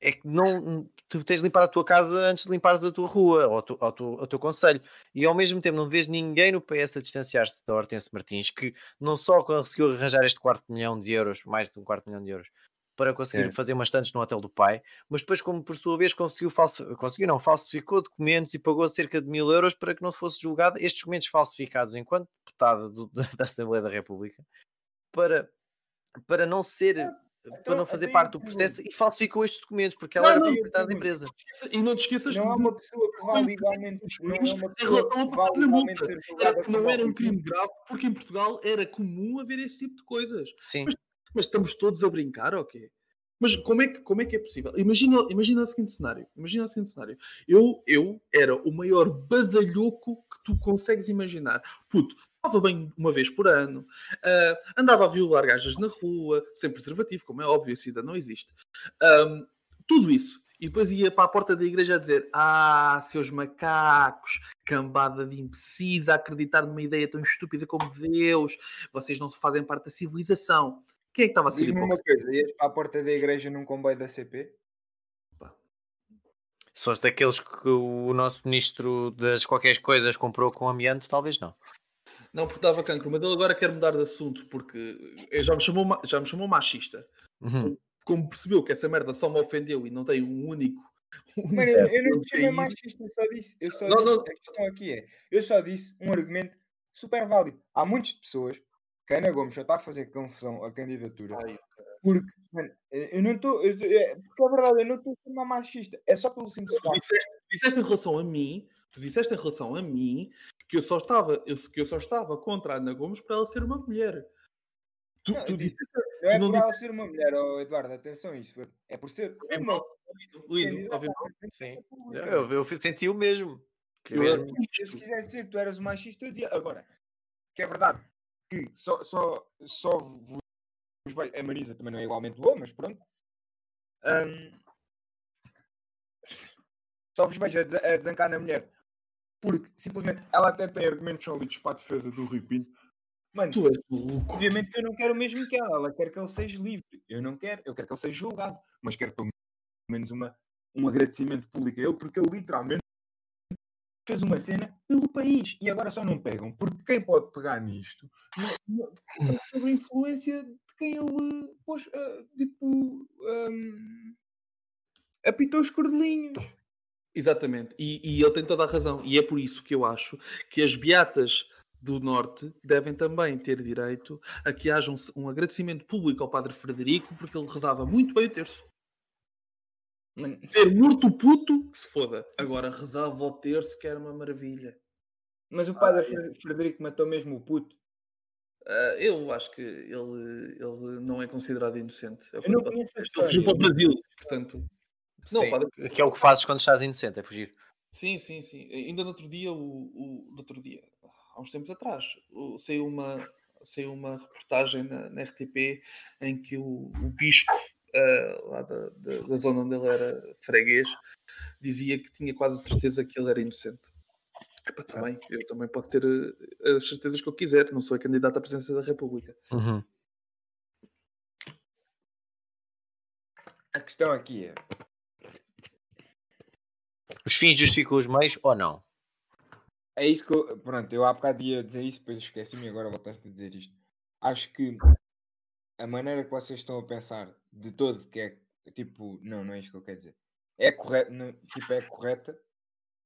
é 0.00 0.12
que 0.12 0.20
não, 0.26 0.88
tu 1.08 1.24
tens 1.24 1.38
de 1.38 1.44
limpar 1.44 1.62
a 1.62 1.68
tua 1.68 1.84
casa 1.84 2.14
antes 2.30 2.44
de 2.44 2.50
limpares 2.50 2.84
a 2.84 2.92
tua 2.92 3.08
rua 3.08 3.46
ou, 3.48 3.62
tu, 3.62 3.78
ou, 3.80 3.92
tu, 3.92 4.04
ou 4.04 4.22
o 4.22 4.26
teu 4.26 4.38
conselho. 4.38 4.80
E 5.14 5.24
ao 5.24 5.34
mesmo 5.34 5.60
tempo 5.60 5.76
não 5.76 5.88
vês 5.88 6.06
ninguém 6.06 6.52
no 6.52 6.60
PS 6.60 6.98
a 6.98 7.02
distanciar-se 7.02 7.64
da 7.66 7.74
Hortense 7.74 8.10
Martins, 8.12 8.50
que 8.50 8.74
não 9.00 9.16
só 9.16 9.42
conseguiu 9.42 9.92
arranjar 9.92 10.24
este 10.24 10.38
quarto 10.38 10.64
milhão 10.72 10.98
de 10.98 11.10
euros, 11.12 11.44
mais 11.44 11.68
de 11.68 11.78
um 11.80 11.84
quarto 11.84 12.06
milhão 12.08 12.22
de 12.22 12.30
euros, 12.30 12.48
para 12.94 13.14
conseguir 13.14 13.44
Certo. 13.44 13.54
fazer 13.54 13.72
umas 13.74 13.90
tantas 13.90 14.12
no 14.12 14.20
hotel 14.20 14.40
do 14.40 14.48
pai, 14.48 14.82
mas 15.08 15.20
depois, 15.22 15.40
como 15.40 15.62
por 15.62 15.76
sua 15.76 15.96
vez 15.96 16.12
conseguiu, 16.12 16.50
falsi- 16.50 16.84
conseguiu 16.96 17.28
não, 17.28 17.38
falsificou 17.38 18.02
documentos 18.02 18.52
e 18.54 18.58
pagou 18.58 18.88
cerca 18.88 19.22
de 19.22 19.28
mil 19.28 19.50
euros 19.52 19.72
para 19.72 19.94
que 19.94 20.02
não 20.02 20.10
fosse 20.10 20.42
julgado 20.42 20.78
estes 20.78 21.00
documentos 21.02 21.28
falsificados 21.28 21.94
enquanto 21.94 22.28
deputada 22.44 22.88
do- 22.88 23.08
da, 23.14 23.22
da 23.38 23.44
Assembleia 23.44 23.82
da 23.82 23.88
República 23.88 24.44
para, 25.12 25.48
para 26.26 26.44
não 26.44 26.62
ser 26.62 27.08
para 27.64 27.74
não 27.74 27.86
fazer 27.86 28.06
então 28.06 28.12
parte 28.12 28.32
do 28.32 28.40
processo 28.40 28.82
e 28.82 28.92
falsificou 28.92 29.44
estes 29.44 29.60
documentos 29.60 29.96
porque 29.98 30.18
ela 30.18 30.28
Não, 30.28 30.32
era 30.36 30.40
não, 30.44 30.52
proprietária 30.52 30.86
da 30.88 30.94
empresa. 30.94 31.26
E 31.72 31.82
não 31.82 31.94
te 31.94 32.00
esqueças 32.00 32.36
Não 32.36 32.44
é 32.52 32.56
de- 32.56 32.62
uma 32.62 32.74
pessoa 32.74 33.10
que 33.10 33.18
os 33.18 33.26
Não 33.26 33.36
é 33.36 34.36
em 34.36 34.86
relação 34.86 35.20
a 35.20 35.26
pagar 35.28 35.66
multa. 35.66 36.06
Era 36.40 36.68
não 36.68 36.90
era 36.90 37.06
um 37.06 37.12
crime 37.12 37.40
grave, 37.40 37.70
porque 37.86 38.06
em 38.06 38.12
Portugal 38.12 38.60
era 38.62 38.84
comum 38.86 39.38
haver 39.40 39.58
esse 39.58 39.78
tipo 39.78 39.96
de 39.96 40.04
coisas. 40.04 40.50
Sim. 40.60 40.84
Mas 41.34 41.44
estamos 41.46 41.74
todos 41.74 42.02
a 42.02 42.10
brincar, 42.10 42.54
ok? 42.54 42.90
Mas 43.40 43.54
como 43.54 43.82
é 43.82 43.86
que, 43.86 44.00
como 44.00 44.20
é, 44.20 44.24
que 44.24 44.34
é 44.34 44.38
possível? 44.40 44.72
Imagina, 44.76 45.24
imagina 45.30 45.62
o 45.62 45.66
seguinte 45.66 45.92
cenário. 45.92 46.26
Imagina 46.36 46.64
o 46.64 46.68
seguinte 46.68 46.90
cenário. 46.90 47.16
Eu, 47.46 47.82
eu 47.86 48.20
era 48.34 48.56
o 48.56 48.72
maior 48.72 49.08
badalhoco 49.08 50.16
que 50.16 50.42
tu 50.44 50.58
consegues 50.58 51.08
imaginar. 51.08 51.62
Puto, 51.88 52.16
estava 52.44 52.60
bem 52.60 52.92
uma 52.96 53.12
vez 53.12 53.30
por 53.30 53.46
ano, 53.46 53.86
ah, 54.24 54.58
andava 54.76 55.04
a 55.04 55.08
violar 55.08 55.46
gajas 55.46 55.76
na 55.78 55.88
rua, 55.88 56.42
sem 56.54 56.70
preservativo, 56.70 57.24
como 57.24 57.42
é 57.42 57.46
óbvio, 57.46 57.72
a 57.72 57.76
SIDA 57.76 58.02
não 58.02 58.16
existe. 58.16 58.52
Ahm, 59.02 59.46
tudo 59.86 60.10
isso. 60.10 60.40
E 60.60 60.66
depois 60.66 60.90
ia 60.90 61.10
para 61.10 61.24
a 61.24 61.28
porta 61.28 61.54
da 61.54 61.64
igreja 61.64 61.94
a 61.94 61.98
dizer: 61.98 62.28
Ah, 62.32 62.98
seus 63.00 63.30
macacos, 63.30 64.40
cambada 64.64 65.24
de 65.24 65.40
imbecis 65.40 66.08
a 66.08 66.16
acreditar 66.16 66.66
numa 66.66 66.82
ideia 66.82 67.08
tão 67.08 67.20
estúpida 67.20 67.64
como 67.64 67.88
Deus, 67.90 68.56
vocês 68.92 69.20
não 69.20 69.28
se 69.28 69.40
fazem 69.40 69.62
parte 69.62 69.84
da 69.84 69.90
civilização. 69.90 70.82
Quem 71.14 71.24
é 71.24 71.28
que 71.28 71.32
estava 71.32 71.48
a 71.48 71.50
ser 71.52 71.64
Diz-me 71.64 71.80
uma 71.80 71.98
coisa, 71.98 72.34
ias 72.34 72.52
para 72.56 72.66
a 72.66 72.70
porta 72.70 73.02
da 73.02 73.10
igreja 73.10 73.50
num 73.50 73.64
comboio 73.64 73.96
da 73.96 74.08
CP? 74.08 74.52
Se 76.72 76.84
fosse 76.84 77.02
daqueles 77.02 77.40
que 77.40 77.68
o 77.68 78.12
nosso 78.14 78.42
ministro 78.44 79.10
das 79.10 79.44
qualquer 79.44 79.80
coisas 79.80 80.16
comprou 80.16 80.52
com 80.52 80.68
amianto, 80.68 81.08
talvez 81.08 81.40
não. 81.40 81.52
Não, 82.38 82.46
porque 82.46 82.60
dava 82.60 82.84
cancro, 82.84 83.10
mas 83.10 83.20
ele 83.20 83.32
agora 83.32 83.52
quer 83.52 83.72
mudar 83.72 83.90
de 83.90 84.00
assunto 84.00 84.46
porque 84.46 84.96
eh, 85.32 85.42
já 85.42 85.56
me 85.56 85.60
chamou, 85.60 86.00
já 86.04 86.20
me 86.20 86.26
chamou 86.26 86.46
machista. 86.46 87.04
Uhum. 87.40 87.76
Como 88.04 88.28
percebeu 88.28 88.62
que 88.62 88.70
essa 88.70 88.88
merda 88.88 89.12
só 89.12 89.28
me 89.28 89.40
ofendeu 89.40 89.84
e 89.84 89.90
não 89.90 90.04
tem 90.04 90.22
um 90.22 90.48
único. 90.48 90.80
um 91.36 91.52
Mano, 91.52 91.68
único 91.68 91.94
eu, 91.96 92.02
não 92.04 92.20
te 92.22 92.28
chamei 92.30 92.50
machista, 92.52 93.02
eu 93.02 93.08
só 93.12 93.28
disse. 93.34 93.56
Eu 93.60 93.72
só 93.72 93.88
Não, 93.88 93.96
disse 93.96 94.04
não. 94.06 94.20
A 94.20 94.24
questão 94.24 94.66
aqui 94.68 94.92
é: 94.92 95.06
eu 95.32 95.42
só 95.42 95.60
disse 95.60 95.96
um 96.00 96.12
argumento 96.12 96.56
super 96.94 97.26
válido. 97.26 97.60
Há 97.74 97.84
muitas 97.84 98.12
pessoas 98.12 98.56
que 99.04 99.14
a 99.14 99.18
Ana 99.18 99.32
Gomes 99.32 99.54
já 99.54 99.62
está 99.62 99.74
a 99.74 99.80
fazer 99.80 100.06
confusão 100.12 100.62
à 100.62 100.70
candidatura 100.70 101.38
Ai, 101.42 101.58
porque, 102.00 102.30
mano, 102.52 102.70
eu 102.92 103.20
não 103.20 103.32
estou. 103.32 103.66
é- 103.66 103.72
Porque 103.74 104.42
é 104.44 104.48
verdade, 104.48 104.82
eu 104.82 104.86
não 104.86 104.94
estou 104.94 105.12
a 105.12 105.16
ser 105.24 105.30
uma 105.30 105.44
machista. 105.44 106.00
É 106.06 106.14
só 106.14 106.30
pelo 106.30 106.50
simples 106.50 106.76
Tu 106.76 106.82
facto. 106.84 107.00
disseste, 107.00 107.30
disseste 107.50 107.80
em 107.80 107.82
relação 107.82 108.16
a 108.16 108.22
mim, 108.22 108.68
tu 108.92 109.00
disseste 109.00 109.34
em 109.34 109.36
relação 109.36 109.74
a 109.74 109.82
mim 109.82 110.30
que 110.68 110.76
eu 110.76 110.82
só 110.82 110.98
estava, 110.98 111.42
eu, 111.46 111.56
que 111.56 111.80
eu 111.80 111.86
só 111.86 111.96
estava 111.96 112.36
contra 112.36 112.74
a 112.74 112.76
Ana 112.76 112.92
Gomes 112.92 113.20
para 113.20 113.36
ela 113.36 113.46
ser 113.46 113.62
uma 113.62 113.78
mulher. 113.78 114.26
Tu, 115.24 115.32
Não, 115.32 115.44
tu 115.44 115.52
eu 115.52 115.56
disse- 115.56 115.76
Não 116.22 116.30
é 116.30 116.38
não 116.38 116.46
por 116.48 116.52
disse- 116.52 116.64
ela 116.64 116.72
ser 116.74 116.90
uma 116.90 117.06
mulher, 117.06 117.34
oh, 117.34 117.60
Eduardo, 117.60 117.92
atenção 117.94 118.32
a 118.32 118.36
isso. 118.36 118.66
É 118.88 118.96
por 118.96 119.08
ser 119.10 119.36
é 119.48 119.58
uma 119.58 119.82
presidência 120.46 120.88
da 120.90 121.00
Sim. 121.50 121.74
República. 121.74 122.26
Eu, 122.26 122.52
eu 122.52 122.64
senti 122.64 123.08
o 123.08 123.14
mesmo. 123.14 123.62
Que 124.04 124.14
Eu- 124.14 124.22
mesmo- 124.22 124.46
Eu, 124.48 124.86
se 124.86 124.96
quiser 124.96 125.22
dizer 125.22 125.44
que 125.44 125.50
tu 125.50 125.58
eras 125.58 125.78
um 125.78 125.82
machista, 125.82 126.24
eu 126.24 126.30
dizia 126.30 126.48
agora. 126.52 126.86
Que 127.54 127.62
é 127.62 127.66
verdade 127.66 128.00
que 128.50 128.70
só, 128.74 129.02
só, 129.04 129.46
só 129.66 129.98
vos 129.98 130.38
vejo. 131.06 131.20
A 131.38 131.42
Marisa 131.42 131.74
também 131.74 131.92
não 131.92 131.98
é 132.00 132.04
igualmente 132.04 132.40
boa, 132.40 132.56
mas 132.56 132.72
pronto. 132.72 133.02
Ahm, 134.04 134.52
só 137.14 137.26
vos 137.26 137.36
vejo 137.36 137.58
a 137.58 137.96
desancar 137.96 138.30
na 138.30 138.38
mulher. 138.38 138.70
Porque 139.40 139.70
simplesmente 139.76 140.22
ela 140.32 140.48
até 140.48 140.66
tem 140.66 140.86
argumentos 140.86 141.24
sólidos 141.24 141.58
para 141.58 141.72
a 141.72 141.74
defesa 141.74 142.10
do 142.10 142.24
Rui 142.24 142.40
Pinto. 142.40 142.70
Mano, 143.34 143.52
Tu 143.52 143.66
és 143.68 143.78
maluco. 143.90 144.32
obviamente 144.34 144.70
que 144.70 144.78
eu 144.80 144.82
não 144.84 144.94
quero 144.96 145.12
o 145.14 145.16
mesmo 145.16 145.46
que 145.48 145.56
ela. 145.56 145.76
Ela 145.76 145.92
quer 145.92 146.10
que 146.10 146.18
ele 146.18 146.28
seja 146.28 146.58
livre. 146.60 146.84
Eu 147.08 147.22
não 147.22 147.36
quero, 147.36 147.62
eu 147.64 147.74
quero 147.74 147.86
que 147.86 147.92
ele 147.94 148.00
seja 148.00 148.18
julgado. 148.18 148.58
Mas 148.82 148.96
quero 148.96 149.12
pelo 149.12 149.28
menos 149.90 150.10
uma, 150.10 150.36
um 150.74 150.88
agradecimento 150.88 151.46
público 151.48 151.78
a 151.78 151.82
ele, 151.84 151.94
porque 151.94 152.18
ele 152.18 152.30
literalmente 152.30 152.80
fez 154.08 154.22
uma 154.22 154.40
cena 154.40 154.74
pelo 154.88 155.08
país. 155.08 155.56
E 155.60 155.70
agora 155.70 155.90
só 155.90 156.02
não 156.04 156.18
pegam, 156.18 156.50
porque 156.52 156.82
quem 156.84 157.00
pode 157.00 157.30
pegar 157.32 157.60
nisto 157.60 158.10
não- 158.66 158.88
não- 159.20 159.34
é 159.34 159.38
sobre 159.50 159.68
a 159.70 159.72
influência 159.74 160.42
de 160.42 160.58
quem 160.78 160.96
ele 160.96 161.54
pôs, 161.66 161.88
ah, 161.94 162.24
tipo, 162.36 163.06
ahm, 163.28 164.14
apitou 165.26 165.60
os 165.60 165.70
cordelinhos. 165.70 166.38
Exatamente, 167.18 167.74
e, 167.78 168.00
e 168.04 168.22
ele 168.22 168.30
tem 168.30 168.44
toda 168.44 168.62
a 168.64 168.66
razão, 168.66 169.02
e 169.04 169.18
é 169.18 169.22
por 169.22 169.38
isso 169.40 169.62
que 169.62 169.74
eu 169.74 169.84
acho 169.84 170.16
que 170.50 170.62
as 170.62 170.76
beatas 170.76 171.44
do 171.80 171.98
Norte 172.00 172.52
devem 172.64 172.94
também 172.94 173.36
ter 173.38 173.62
direito 173.62 174.20
a 174.44 174.52
que 174.52 174.70
haja 174.70 174.90
um, 174.90 174.96
um 175.16 175.28
agradecimento 175.28 175.84
público 175.84 176.22
ao 176.22 176.30
Padre 176.30 176.52
Frederico, 176.52 177.14
porque 177.16 177.36
ele 177.36 177.46
rezava 177.52 177.84
muito 177.86 178.14
bem 178.14 178.26
o 178.26 178.30
terço. 178.30 178.64
Mano, 180.16 180.36
Ter 180.52 180.74
morto 180.74 181.06
o 181.06 181.16
puto, 181.16 181.70
que 181.70 181.78
se 181.78 181.88
foda. 181.90 182.26
Agora 182.36 182.70
rezava 182.70 183.22
o 183.24 183.32
terço, 183.32 183.78
que 183.78 183.86
era 183.86 183.98
uma 183.98 184.12
maravilha. 184.12 184.76
Mas 185.50 185.68
o 185.68 185.74
padre 185.74 186.04
Fre- 186.04 186.34
Frederico 186.42 186.82
matou 186.82 187.06
mesmo 187.06 187.36
o 187.36 187.40
puto. 187.40 187.76
Ah, 188.66 188.96
eu 188.98 189.30
acho 189.32 189.50
que 189.52 189.62
ele, 189.62 190.56
ele 190.58 191.00
não 191.00 191.22
é 191.22 191.26
considerado 191.28 191.78
inocente. 191.78 192.26
É 192.34 192.38
Eu 192.38 192.42
não 192.50 192.60
eu 192.60 192.64
posso- 192.64 192.72
conheço 192.76 192.92
Ele 192.98 193.10
fugiu 193.26 193.44
para 193.44 193.54
o. 193.54 193.58
Brasil, 193.58 193.90
portanto. 194.16 194.64
Não, 195.32 195.42
Sim, 195.42 195.50
padre- 195.50 195.90
Que 195.90 196.00
é 196.00 196.04
o 196.04 196.12
que 196.12 196.18
fazes 196.18 196.44
quando 196.44 196.60
estás 196.60 196.80
inocente, 196.82 197.18
é 197.20 197.22
fugir. 197.22 197.54
Sim, 197.90 198.18
sim, 198.18 198.42
sim. 198.42 198.68
Ainda 198.72 199.02
no 199.02 199.10
outro 199.10 199.28
dia, 199.28 199.52
o, 199.52 199.56
o 199.56 200.26
no 200.30 200.38
outro 200.38 200.60
dia, 200.60 200.82
há 201.34 201.40
uns 201.40 201.50
tempos 201.50 201.70
atrás, 201.70 202.04
o- 202.30 202.58
saiu 202.58 202.86
uma, 202.86 203.16
saiu 203.62 203.92
uma 203.92 204.16
reportagem 204.18 204.82
na, 204.82 205.08
na 205.08 205.22
RTP 205.22 205.82
em 206.20 206.40
que 206.40 206.56
o, 206.58 206.64
o 207.02 207.10
bispo 207.10 207.52
ah, 207.94 208.40
lá 208.44 208.62
da, 208.62 208.88
da, 208.90 209.18
da 209.26 209.36
zona 209.36 209.60
onde 209.60 209.74
ele 209.74 209.86
era 209.88 210.36
freguês 210.40 210.88
dizia 211.60 211.98
que 211.98 212.10
tinha 212.12 212.34
quase 212.34 212.56
a 212.66 212.68
certeza 212.70 213.04
que 213.04 213.18
ele 213.18 213.30
era 213.30 213.40
inocente. 213.40 213.90
Epá, 214.68 214.84
também, 214.84 215.18
eu 215.30 215.46
também 215.46 215.66
posso 215.68 215.88
ter 215.88 216.02
eh, 216.04 216.70
as 216.76 216.86
certezas 216.88 217.22
que 217.22 217.28
eu 217.28 217.32
quiser, 217.32 217.72
não 217.72 217.80
sou 217.80 217.96
a 217.96 217.98
candidato 217.98 218.36
à 218.36 218.40
presidência 218.40 218.74
da 218.74 218.82
República. 218.82 219.34
Uhum. 219.50 219.82
A 223.72 223.80
questão 223.80 224.12
aqui 224.12 224.46
é: 224.46 224.54
Os 227.24 227.34
fins 227.34 227.58
justificam 227.58 227.98
os 227.98 228.06
meios 228.06 228.38
ou 228.42 228.54
não? 228.54 228.82
É 229.96 230.06
isso 230.06 230.26
que 230.26 230.34
eu. 230.34 230.58
Pronto, 230.58 230.92
eu 230.92 231.04
há 231.04 231.12
bocado 231.12 231.42
ia 231.42 231.64
dizer 231.64 231.82
isso, 231.82 232.00
depois 232.00 232.18
esqueci-me 232.18 232.66
e 232.66 232.68
agora 232.68 232.90
voltaste 232.90 233.26
a 233.26 233.30
dizer 233.30 233.54
isto. 233.54 233.74
Acho 234.20 234.52
que 234.52 234.76
a 235.78 235.86
maneira 235.86 236.24
que 236.24 236.30
vocês 236.30 236.60
estão 236.60 236.78
a 236.78 236.86
pensar 236.86 237.34
de 237.52 237.72
todo 237.72 238.04
que 238.04 238.20
é 238.20 238.38
tipo. 238.72 239.18
Não, 239.22 239.44
não 239.44 239.54
é 239.54 239.58
isto 239.58 239.72
que 239.72 239.76
eu 239.76 239.82
quero 239.82 239.98
dizer. 239.98 240.16
É 240.58 240.70
correta, 240.70 241.10
tipo, 241.52 241.72
é 241.72 241.82
correta, 241.82 242.38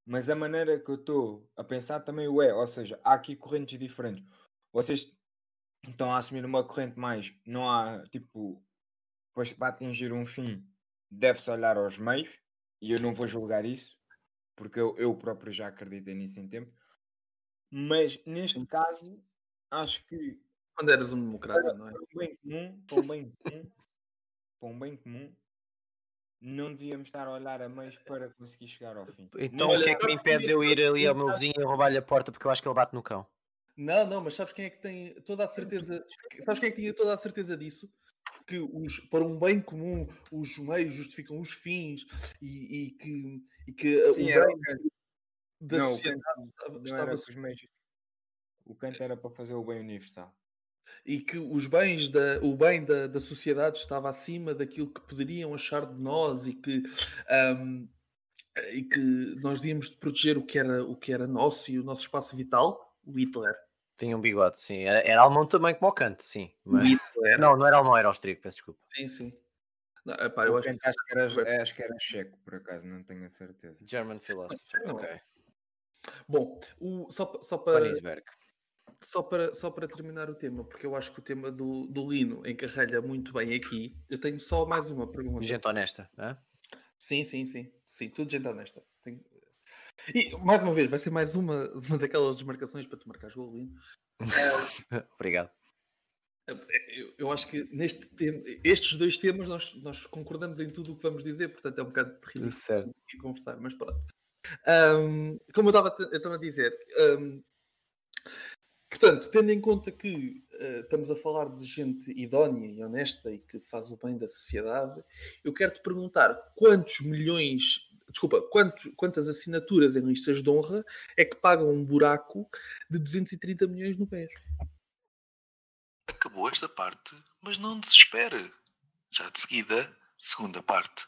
mas 0.07 0.29
a 0.29 0.35
maneira 0.35 0.79
que 0.81 0.91
eu 0.91 0.97
estou 0.97 1.51
a 1.57 1.63
pensar 1.63 2.01
também 2.01 2.29
o 2.29 2.43
é. 2.43 2.53
Ou 2.53 2.67
seja, 2.67 3.01
há 3.05 3.15
aqui 3.15 3.37
correntes 3.37 3.79
diferentes. 3.79 4.25
Vocês 4.73 5.11
estão 5.89 6.13
a 6.13 6.19
assumir 6.19 6.45
uma 6.45 6.65
corrente 6.65 6.99
mais. 6.99 7.35
Não 7.47 7.71
há 7.71 8.03
tipo. 8.09 8.63
Pois 9.35 9.53
para 9.53 9.69
atingir 9.69 10.13
um 10.13 10.27
fim, 10.27 10.63
deve-se 11.11 11.51
olhar 11.51 11.79
aos 11.79 11.99
meios, 11.99 12.29
e 12.83 12.93
eu 12.93 13.01
não 13.01 13.13
vou 13.13 13.27
julgar 13.27 13.65
isso 13.65 13.97
porque 14.57 14.79
eu, 14.79 14.97
eu 14.99 15.15
próprio 15.17 15.53
já 15.53 15.69
acreditei 15.69 16.15
nisso 16.15 16.39
em 16.39 16.49
tempo. 16.49 16.73
Mas 17.71 18.23
neste 18.27 18.65
caso, 18.67 19.19
acho 19.71 20.05
que 20.07 20.39
Quando 20.75 20.91
eras 20.91 21.13
um 21.13 21.21
democrata, 21.21 21.73
não 21.73 21.89
é? 21.89 21.93
para 21.93 22.03
um 22.03 22.19
bem 22.19 22.37
comum, 22.37 22.83
para 22.87 23.01
um 23.01 23.09
bem 23.09 23.33
comum, 23.43 23.73
para 24.61 24.69
um 24.69 24.79
bem 24.79 24.97
comum, 24.97 25.37
não 26.41 26.75
devíamos 26.75 27.09
estar 27.09 27.27
a 27.27 27.33
olhar 27.33 27.63
a 27.63 27.69
meios 27.69 27.97
para 27.99 28.29
conseguir 28.35 28.69
chegar 28.69 28.97
ao 28.97 29.07
fim. 29.07 29.31
Então 29.39 29.69
o 29.69 29.83
que 29.83 29.91
é 29.91 29.95
que 29.95 30.07
me 30.07 30.15
impede 30.15 30.45
de 30.45 30.51
eu 30.51 30.63
ir 30.63 30.85
ali 30.85 31.07
ao 31.07 31.15
meu 31.15 31.29
vizinho 31.29 31.55
e 31.57 31.65
roubar-lhe 31.65 31.97
a 31.97 32.03
porta 32.03 32.31
porque 32.31 32.47
eu 32.47 32.51
acho 32.51 32.61
que 32.61 32.69
ele 32.69 32.75
bate 32.75 32.95
no 32.95 33.03
cão? 33.03 33.27
Não, 33.77 34.07
não, 34.07 34.21
mas 34.21 34.35
sabes 34.35 34.53
quem 34.53 34.67
é 34.67 34.71
que 34.71 34.83
tem 34.83 35.15
toda 35.23 35.45
a 35.45 35.49
certeza? 35.49 36.05
Sabes 36.45 36.61
quem 36.61 36.69
é 36.69 36.73
que 36.73 36.81
tinha 36.81 36.95
toda 36.95 37.15
a 37.15 37.17
certeza 37.17 37.57
disso? 37.57 37.91
Que 38.53 38.59
os, 38.59 39.01
para 39.01 39.25
um 39.25 39.39
bem 39.39 39.63
comum 39.63 40.07
os 40.31 40.59
meios 40.59 40.93
justificam 40.93 41.41
os 41.41 41.55
fins 41.55 42.05
e, 42.43 42.85
e 42.85 42.91
que, 42.91 43.43
e 43.67 43.73
que 43.73 43.97
uh, 43.97 44.13
Sim, 44.13 44.25
o 44.25 44.27
bem 44.27 44.59
da 45.59 45.79
Não, 45.79 45.91
sociedade 45.93 46.49
estava, 46.51 47.07
não 47.15 47.41
meios. 47.41 47.67
O 48.67 48.75
canto 48.75 49.03
era 49.03 49.17
para 49.17 49.31
fazer 49.31 49.55
o 49.55 49.65
bem 49.65 49.81
universal. 49.81 50.37
e 51.07 51.21
que 51.21 51.39
os 51.39 51.67
bens 51.67 52.11
da, 52.11 52.41
o 52.43 52.55
bem 52.55 52.85
da, 52.85 53.07
da 53.07 53.21
sociedade 53.21 53.79
estava 53.79 54.11
acima 54.11 54.55
daquilo 54.55 54.93
que 54.93 55.01
poderiam 55.01 55.55
achar 55.55 55.87
de 55.87 55.99
nós 55.99 56.47
e 56.47 56.53
que, 56.53 56.83
ahm, 57.31 57.89
e 58.71 58.83
que 58.83 59.35
nós 59.41 59.63
devíamos 59.63 59.89
de 59.89 59.97
proteger 59.97 60.37
o 60.37 60.45
que, 60.45 60.59
era, 60.59 60.85
o 60.85 60.95
que 60.95 61.11
era 61.11 61.27
nosso 61.27 61.71
e 61.71 61.79
o 61.79 61.85
nosso 61.85 62.03
espaço 62.03 62.37
vital, 62.37 62.95
o 63.03 63.13
Hitler. 63.13 63.55
Tinha 64.03 64.17
um 64.17 64.21
bigode, 64.21 64.61
sim. 64.61 64.83
Era, 64.83 64.99
era 65.09 65.21
alemão 65.21 65.47
também 65.47 65.73
como 65.77 65.89
o 65.89 65.95
Kant, 65.95 66.25
sim. 66.25 66.51
Mas... 66.65 66.83
Não, 67.39 67.57
não 67.57 67.65
era 67.65 67.77
alemão, 67.77 67.97
era 67.97 68.09
austríaco, 68.09 68.43
peço 68.43 68.57
desculpa. 68.57 68.81
Sim, 68.89 69.07
sim. 69.07 69.33
Não, 70.05 70.15
epá, 70.15 70.45
eu 70.45 70.57
acho 70.59 70.73
que 70.73 70.89
acho 70.89 70.99
que, 71.07 71.13
era, 71.13 71.63
acho 71.63 71.75
que 71.77 71.83
era 71.85 71.95
checo, 72.01 72.37
por 72.39 72.57
acaso, 72.57 72.89
não 72.89 73.05
tenho 73.05 73.25
a 73.25 73.31
certeza. 73.31 73.79
German 73.87 74.19
philosopher, 74.19 74.83
ok. 74.87 75.21
Bom, 76.27 76.59
o- 76.81 77.09
só, 77.13 77.33
só, 77.43 77.59
para, 77.59 77.81
só, 79.01 79.23
para, 79.23 79.55
só 79.55 79.71
para 79.71 79.87
terminar 79.87 80.29
o 80.29 80.35
tema, 80.35 80.65
porque 80.65 80.85
eu 80.85 80.97
acho 80.97 81.13
que 81.13 81.21
o 81.21 81.23
tema 81.23 81.53
do, 81.53 81.87
do 81.87 82.11
Lino 82.11 82.43
encarrelha 82.45 83.01
muito 83.01 83.33
bem 83.33 83.55
aqui, 83.55 83.97
eu 84.11 84.19
tenho 84.19 84.41
só 84.41 84.67
mais 84.67 84.91
uma 84.91 85.07
pergunta. 85.09 85.45
Gente 85.45 85.69
honesta, 85.69 86.11
hã? 86.19 86.37
Sim, 86.99 87.23
sim, 87.25 87.47
sim. 87.47 87.73
Sim, 87.87 88.09
tudo 88.11 88.29
gente 88.29 88.49
honesta. 88.49 88.83
Tenho- 89.05 89.25
E 90.15 90.37
mais 90.39 90.63
uma 90.63 90.73
vez, 90.73 90.89
vai 90.89 90.99
ser 90.99 91.11
mais 91.11 91.35
uma, 91.35 91.71
uma 91.71 91.99
daquelas 91.99 92.37
desmarcações 92.37 92.87
para 92.87 92.99
tu 92.99 93.09
marcares 93.09 93.35
gol, 93.35 93.55
Lino. 93.55 93.75
Obrigado. 95.15 95.51
Eu, 96.49 97.15
eu 97.19 97.31
acho 97.31 97.49
que 97.49 97.65
neste 97.73 98.05
tema, 98.07 98.43
estes 98.65 98.99
dois 98.99 99.17
temas 99.17 99.49
nós, 99.49 99.75
nós 99.77 100.07
concordamos 100.07 100.59
em 100.59 100.69
tudo 100.69 100.93
o 100.93 100.97
que 100.97 101.03
vamos 101.03 101.23
dizer, 101.23 101.49
portanto 101.49 101.79
é 101.79 101.83
um 101.83 101.87
bocado 101.87 102.19
ridículo 102.25 102.51
Certo. 102.51 102.91
aqui 103.07 103.17
conversar, 103.19 103.57
mas 103.61 103.75
pronto. 103.75 104.05
Ahm, 104.67 105.39
como 105.55 105.69
eu 105.69 105.71
estava, 105.71 106.35
a 106.35 106.39
dizer, 106.39 106.77
ahm, 106.99 107.41
portanto, 108.91 109.31
tendo 109.31 109.51
em 109.51 109.61
conta 109.61 109.93
que 109.93 110.45
ah, 110.55 110.81
estamos 110.81 111.11
a 111.11 111.17
falar 111.17 111.55
de 111.55 111.65
gente 111.65 112.11
idónea 112.11 112.69
e 112.69 112.83
honesta 112.83 113.31
e 113.31 113.39
que 113.39 113.61
faz 113.61 113.91
o 113.91 113.97
bem 113.97 114.19
da 114.19 114.27
sociedade, 114.29 115.03
eu 115.45 115.55
quero 115.55 115.73
te 115.73 115.81
perguntar 115.81 116.35
quantos 116.57 117.01
milhões, 117.01 117.89
desculpa, 118.13 118.41
quantos, 118.51 118.91
quantas 118.97 119.29
assinaturas 119.29 119.97
em 119.97 120.05
listas 120.05 120.43
de 120.43 120.49
honra 120.49 120.85
é 121.17 121.25
que 121.25 121.37
pagam 121.37 121.71
um 121.71 121.85
buraco 121.85 122.49
de 122.89 122.99
230 122.99 123.67
milhões 123.67 123.97
no 123.97 124.07
pé? 124.07 124.29
Acabou 126.07 126.49
esta 126.49 126.69
parte, 126.69 127.17
mas 127.41 127.59
não 127.59 127.81
desespere. 127.81 128.53
Já 129.11 129.29
de 129.31 129.41
seguida, 129.41 129.95
segunda 130.19 130.63
parte. 130.63 131.07